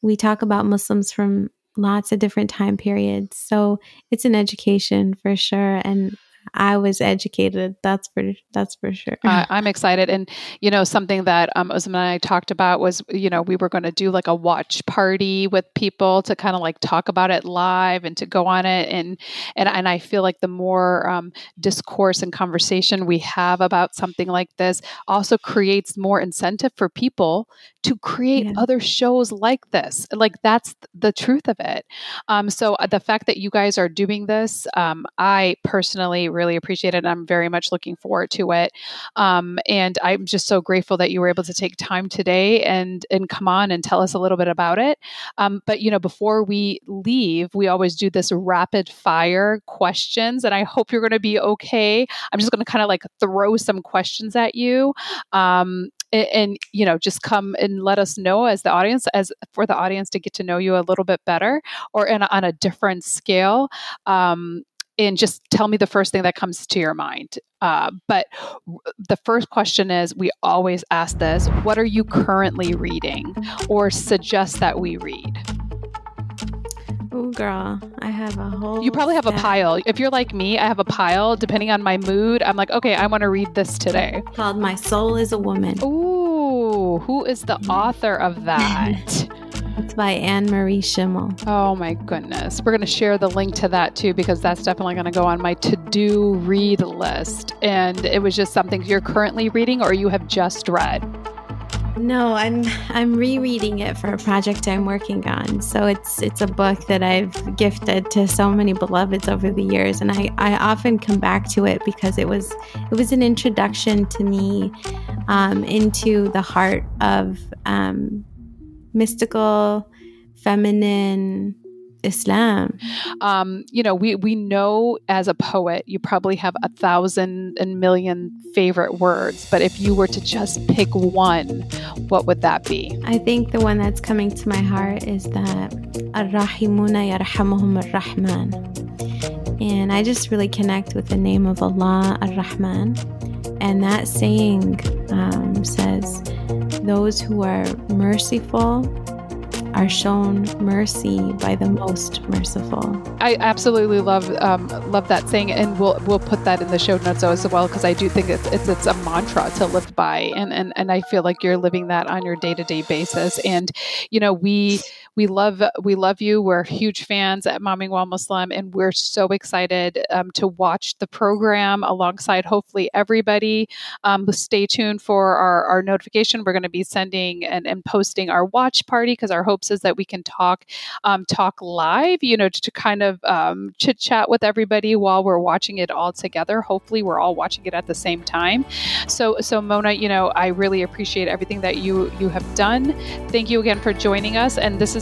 We 0.00 0.16
talk 0.16 0.42
about 0.42 0.66
Muslims 0.66 1.10
from 1.10 1.50
lots 1.76 2.12
of 2.12 2.18
different 2.18 2.50
time 2.50 2.76
periods. 2.76 3.36
So 3.36 3.80
it's 4.10 4.24
an 4.24 4.34
education 4.34 5.14
for 5.14 5.34
sure. 5.36 5.80
And 5.84 6.16
I 6.54 6.76
was 6.76 7.00
educated. 7.00 7.76
That's 7.82 8.08
for 8.08 8.32
that's 8.52 8.74
for 8.76 8.92
sure. 8.92 9.16
Uh, 9.24 9.46
I'm 9.50 9.66
excited, 9.66 10.10
and 10.10 10.28
you 10.60 10.70
know 10.70 10.84
something 10.84 11.24
that 11.24 11.48
um, 11.56 11.70
Uzma 11.70 11.86
and 11.86 11.96
I 11.96 12.18
talked 12.18 12.50
about 12.50 12.80
was 12.80 13.02
you 13.08 13.30
know 13.30 13.42
we 13.42 13.56
were 13.56 13.68
going 13.68 13.84
to 13.84 13.92
do 13.92 14.10
like 14.10 14.26
a 14.26 14.34
watch 14.34 14.84
party 14.86 15.46
with 15.46 15.64
people 15.74 16.22
to 16.22 16.36
kind 16.36 16.54
of 16.54 16.60
like 16.60 16.78
talk 16.80 17.08
about 17.08 17.30
it 17.30 17.44
live 17.44 18.04
and 18.04 18.16
to 18.18 18.26
go 18.26 18.46
on 18.46 18.66
it, 18.66 18.88
and 18.90 19.18
and 19.56 19.68
and 19.68 19.88
I 19.88 19.98
feel 19.98 20.22
like 20.22 20.40
the 20.40 20.48
more 20.48 21.08
um, 21.08 21.32
discourse 21.58 22.22
and 22.22 22.32
conversation 22.32 23.06
we 23.06 23.18
have 23.18 23.60
about 23.60 23.94
something 23.94 24.28
like 24.28 24.48
this 24.58 24.82
also 25.08 25.38
creates 25.38 25.96
more 25.96 26.20
incentive 26.20 26.72
for 26.76 26.88
people 26.88 27.48
to 27.82 27.96
create 27.96 28.46
yeah. 28.46 28.52
other 28.56 28.80
shows 28.80 29.32
like 29.32 29.70
this. 29.70 30.06
Like 30.12 30.40
that's 30.42 30.74
the 30.94 31.12
truth 31.12 31.48
of 31.48 31.56
it. 31.58 31.84
Um, 32.28 32.50
so 32.50 32.74
uh, 32.74 32.86
the 32.86 33.00
fact 33.00 33.26
that 33.26 33.38
you 33.38 33.50
guys 33.50 33.78
are 33.78 33.88
doing 33.88 34.26
this, 34.26 34.66
um, 34.74 35.06
I 35.18 35.56
personally 35.64 36.28
really 36.28 36.56
appreciate 36.56 36.94
it. 36.94 36.98
And 36.98 37.08
I'm 37.08 37.26
very 37.26 37.48
much 37.48 37.72
looking 37.72 37.96
forward 37.96 38.30
to 38.32 38.52
it. 38.52 38.72
Um, 39.16 39.58
and 39.68 39.98
I'm 40.02 40.26
just 40.26 40.46
so 40.46 40.60
grateful 40.60 40.96
that 40.98 41.10
you 41.10 41.20
were 41.20 41.28
able 41.28 41.44
to 41.44 41.54
take 41.54 41.76
time 41.76 42.08
today 42.08 42.62
and 42.62 43.04
and 43.10 43.28
come 43.28 43.48
on 43.48 43.70
and 43.70 43.82
tell 43.82 44.00
us 44.00 44.14
a 44.14 44.18
little 44.18 44.38
bit 44.38 44.48
about 44.48 44.78
it. 44.78 44.98
Um, 45.38 45.62
but 45.66 45.80
you 45.80 45.90
know, 45.90 45.98
before 45.98 46.44
we 46.44 46.80
leave, 46.86 47.54
we 47.54 47.68
always 47.68 47.96
do 47.96 48.10
this 48.10 48.30
rapid 48.32 48.88
fire 48.88 49.60
questions, 49.66 50.44
and 50.44 50.54
I 50.54 50.62
hope 50.62 50.92
you're 50.92 51.00
going 51.00 51.10
to 51.10 51.20
be 51.20 51.38
okay. 51.38 52.06
I'm 52.32 52.38
just 52.38 52.50
going 52.50 52.64
to 52.64 52.70
kind 52.70 52.82
of 52.82 52.88
like 52.88 53.02
throw 53.20 53.56
some 53.56 53.82
questions 53.82 54.36
at 54.36 54.54
you. 54.54 54.94
Um, 55.32 55.90
and, 56.12 56.56
you 56.72 56.84
know 56.84 56.98
just 56.98 57.22
come 57.22 57.56
and 57.58 57.82
let 57.82 57.98
us 57.98 58.18
know 58.18 58.44
as 58.44 58.62
the 58.62 58.70
audience 58.70 59.06
as 59.14 59.32
for 59.52 59.66
the 59.66 59.74
audience 59.74 60.10
to 60.10 60.20
get 60.20 60.32
to 60.34 60.42
know 60.42 60.58
you 60.58 60.76
a 60.76 60.84
little 60.86 61.04
bit 61.04 61.20
better 61.24 61.60
or 61.92 62.06
in, 62.06 62.22
on 62.22 62.44
a 62.44 62.52
different 62.52 63.04
scale 63.04 63.68
um, 64.06 64.62
and 64.98 65.16
just 65.16 65.42
tell 65.50 65.68
me 65.68 65.76
the 65.76 65.86
first 65.86 66.12
thing 66.12 66.22
that 66.22 66.34
comes 66.34 66.66
to 66.66 66.78
your 66.78 66.94
mind. 66.94 67.38
Uh, 67.60 67.90
but 68.08 68.26
the 69.08 69.16
first 69.24 69.48
question 69.50 69.90
is 69.90 70.14
we 70.14 70.30
always 70.42 70.84
ask 70.90 71.18
this 71.18 71.46
what 71.64 71.78
are 71.78 71.84
you 71.84 72.04
currently 72.04 72.74
reading 72.74 73.34
or 73.68 73.90
suggest 73.90 74.60
that 74.60 74.80
we 74.80 74.96
read? 74.96 75.38
Oh, 77.14 77.30
girl, 77.30 77.78
I 77.98 78.10
have 78.10 78.38
a 78.38 78.48
whole. 78.48 78.82
You 78.82 78.90
probably 78.90 79.14
have 79.14 79.26
a 79.26 79.32
pile. 79.32 79.78
If 79.84 79.98
you're 79.98 80.10
like 80.10 80.32
me, 80.32 80.58
I 80.58 80.66
have 80.66 80.78
a 80.78 80.84
pile. 80.84 81.36
Depending 81.36 81.70
on 81.70 81.82
my 81.82 81.98
mood, 81.98 82.42
I'm 82.42 82.56
like, 82.56 82.70
okay, 82.70 82.94
I 82.94 83.06
want 83.06 83.20
to 83.20 83.28
read 83.28 83.54
this 83.54 83.76
today. 83.76 84.22
Called 84.34 84.58
My 84.58 84.74
Soul 84.74 85.16
is 85.16 85.32
a 85.32 85.38
Woman. 85.38 85.78
Ooh, 85.82 86.98
who 87.00 87.24
is 87.26 87.42
the 87.42 87.56
mm-hmm. 87.56 87.70
author 87.70 88.14
of 88.14 88.44
that? 88.44 89.28
It's 89.78 89.94
by 89.94 90.14
Annemarie 90.18 90.84
Schimmel. 90.84 91.32
Oh 91.46 91.74
my 91.74 91.94
goodness. 91.94 92.60
We're 92.62 92.72
going 92.72 92.82
to 92.82 92.86
share 92.86 93.16
the 93.16 93.30
link 93.30 93.54
to 93.56 93.68
that 93.68 93.96
too 93.96 94.12
because 94.12 94.40
that's 94.40 94.62
definitely 94.62 94.94
going 94.94 95.06
to 95.06 95.10
go 95.10 95.24
on 95.24 95.40
my 95.40 95.54
to 95.54 95.76
do 95.90 96.34
read 96.34 96.80
list. 96.80 97.54
And 97.62 98.04
it 98.04 98.22
was 98.22 98.36
just 98.36 98.52
something 98.52 98.82
you're 98.82 99.00
currently 99.00 99.48
reading 99.48 99.82
or 99.82 99.94
you 99.94 100.08
have 100.08 100.26
just 100.28 100.68
read. 100.68 101.02
No, 102.02 102.34
I'm 102.34 102.64
I'm 102.88 103.14
rereading 103.14 103.78
it 103.78 103.96
for 103.96 104.12
a 104.12 104.18
project 104.18 104.66
I'm 104.66 104.86
working 104.86 105.24
on. 105.28 105.62
So 105.62 105.86
it's 105.86 106.20
it's 106.20 106.40
a 106.40 106.48
book 106.48 106.84
that 106.88 107.00
I've 107.00 107.56
gifted 107.56 108.10
to 108.10 108.26
so 108.26 108.50
many 108.50 108.72
beloveds 108.72 109.28
over 109.28 109.52
the 109.52 109.62
years 109.62 110.00
and 110.00 110.10
I, 110.10 110.30
I 110.36 110.56
often 110.56 110.98
come 110.98 111.20
back 111.20 111.48
to 111.50 111.64
it 111.64 111.80
because 111.84 112.18
it 112.18 112.26
was 112.26 112.50
it 112.90 112.98
was 112.98 113.12
an 113.12 113.22
introduction 113.22 114.06
to 114.06 114.24
me 114.24 114.72
um, 115.28 115.62
into 115.62 116.28
the 116.30 116.42
heart 116.42 116.84
of 117.00 117.38
um, 117.66 118.24
mystical, 118.92 119.88
feminine 120.34 121.54
Islam. 122.02 122.78
Um, 123.20 123.64
you 123.70 123.82
know, 123.82 123.94
we 123.94 124.14
we 124.14 124.34
know 124.34 124.98
as 125.08 125.28
a 125.28 125.34
poet, 125.34 125.84
you 125.86 125.98
probably 125.98 126.36
have 126.36 126.54
a 126.62 126.68
thousand 126.68 127.56
and 127.60 127.80
million 127.80 128.30
favorite 128.54 128.98
words, 128.98 129.48
but 129.50 129.62
if 129.62 129.78
you 129.80 129.94
were 129.94 130.06
to 130.06 130.20
just 130.20 130.66
pick 130.68 130.94
one, 130.94 131.62
what 132.08 132.26
would 132.26 132.40
that 132.42 132.64
be? 132.64 132.98
I 133.04 133.18
think 133.18 133.52
the 133.52 133.60
one 133.60 133.78
that's 133.78 134.00
coming 134.00 134.30
to 134.30 134.48
my 134.48 134.60
heart 134.60 135.04
is 135.04 135.24
that 135.24 135.72
Ar-Rahimuna 136.14 137.18
yarhamuhum 137.18 137.82
ar-Rahman. 137.82 138.54
And 139.60 139.92
I 139.92 140.02
just 140.02 140.30
really 140.30 140.48
connect 140.48 140.94
with 140.94 141.08
the 141.08 141.16
name 141.16 141.46
of 141.46 141.62
Allah 141.62 142.18
Ar-Rahman. 142.20 142.96
And 143.60 143.82
that 143.82 144.08
saying 144.08 144.80
um, 145.12 145.64
says, 145.64 146.20
those 146.82 147.20
who 147.20 147.42
are 147.42 147.64
merciful 147.88 148.82
are 149.74 149.88
shown 149.88 150.42
mercy 150.64 151.32
by 151.34 151.54
the 151.54 151.68
most 151.68 152.22
merciful. 152.28 153.02
I 153.20 153.36
absolutely 153.40 154.00
love 154.00 154.30
um, 154.42 154.68
love 154.90 155.08
that 155.08 155.28
saying, 155.28 155.52
and 155.52 155.78
we'll 155.78 155.98
we'll 156.06 156.18
put 156.18 156.44
that 156.44 156.60
in 156.60 156.68
the 156.68 156.78
show 156.78 156.98
notes 156.98 157.22
as 157.22 157.46
well 157.48 157.66
because 157.68 157.84
I 157.84 157.94
do 157.94 158.08
think 158.08 158.28
it's, 158.28 158.46
it's 158.48 158.68
it's 158.68 158.86
a 158.86 158.94
mantra 159.04 159.50
to 159.56 159.66
live 159.66 159.94
by, 159.96 160.32
and 160.36 160.52
and 160.52 160.72
and 160.76 160.92
I 160.92 161.00
feel 161.02 161.22
like 161.22 161.42
you're 161.42 161.56
living 161.56 161.88
that 161.88 162.06
on 162.06 162.24
your 162.24 162.36
day 162.36 162.54
to 162.54 162.64
day 162.64 162.82
basis. 162.82 163.38
And 163.40 163.70
you 164.10 164.20
know, 164.20 164.32
we 164.32 164.80
we 165.14 165.26
love 165.26 165.62
we 165.82 165.94
love 165.94 166.22
you. 166.22 166.40
We're 166.40 166.64
huge 166.64 167.04
fans 167.04 167.46
at 167.46 167.60
Momming 167.60 167.90
While 167.90 168.06
Muslim, 168.06 168.50
and 168.50 168.72
we're 168.72 168.92
so 168.92 169.26
excited 169.26 170.04
um, 170.08 170.30
to 170.32 170.46
watch 170.46 170.96
the 170.98 171.06
program 171.06 171.84
alongside 171.84 172.46
hopefully 172.46 172.88
everybody. 172.94 173.68
Um, 174.04 174.30
stay 174.32 174.66
tuned 174.66 175.02
for 175.02 175.36
our 175.36 175.64
our 175.66 175.82
notification. 175.82 176.44
We're 176.44 176.52
going 176.52 176.62
to 176.62 176.70
be 176.70 176.82
sending 176.82 177.44
and, 177.44 177.66
and 177.66 177.84
posting 177.84 178.30
our 178.30 178.46
watch 178.46 178.86
party 178.86 179.12
because 179.12 179.30
our 179.30 179.42
hopes 179.42 179.70
is 179.70 179.80
that 179.80 179.98
we 179.98 180.04
can 180.06 180.22
talk 180.22 180.64
um, 181.04 181.26
talk 181.26 181.60
live, 181.60 182.22
you 182.22 182.36
know, 182.36 182.48
to, 182.48 182.60
to 182.60 182.70
kind 182.70 183.02
of 183.02 183.22
um, 183.24 183.74
chit 183.76 183.98
chat 183.98 184.30
with 184.30 184.42
everybody 184.42 184.96
while 184.96 185.22
we're 185.22 185.38
watching 185.38 185.76
it 185.76 185.90
all 185.90 186.14
together. 186.14 186.62
Hopefully, 186.62 187.02
we're 187.02 187.20
all 187.20 187.34
watching 187.34 187.66
it 187.66 187.74
at 187.74 187.86
the 187.86 187.94
same 187.94 188.22
time. 188.22 188.64
So, 189.08 189.36
so 189.40 189.60
Mona, 189.60 189.92
you 189.92 190.08
know, 190.08 190.28
I 190.28 190.46
really 190.46 190.80
appreciate 190.80 191.28
everything 191.28 191.60
that 191.60 191.78
you 191.78 192.10
you 192.18 192.30
have 192.30 192.54
done. 192.54 192.94
Thank 193.28 193.50
you 193.50 193.60
again 193.60 193.78
for 193.80 193.92
joining 193.92 194.38
us, 194.38 194.56
and 194.56 194.80
this 194.80 194.96
is 194.96 195.01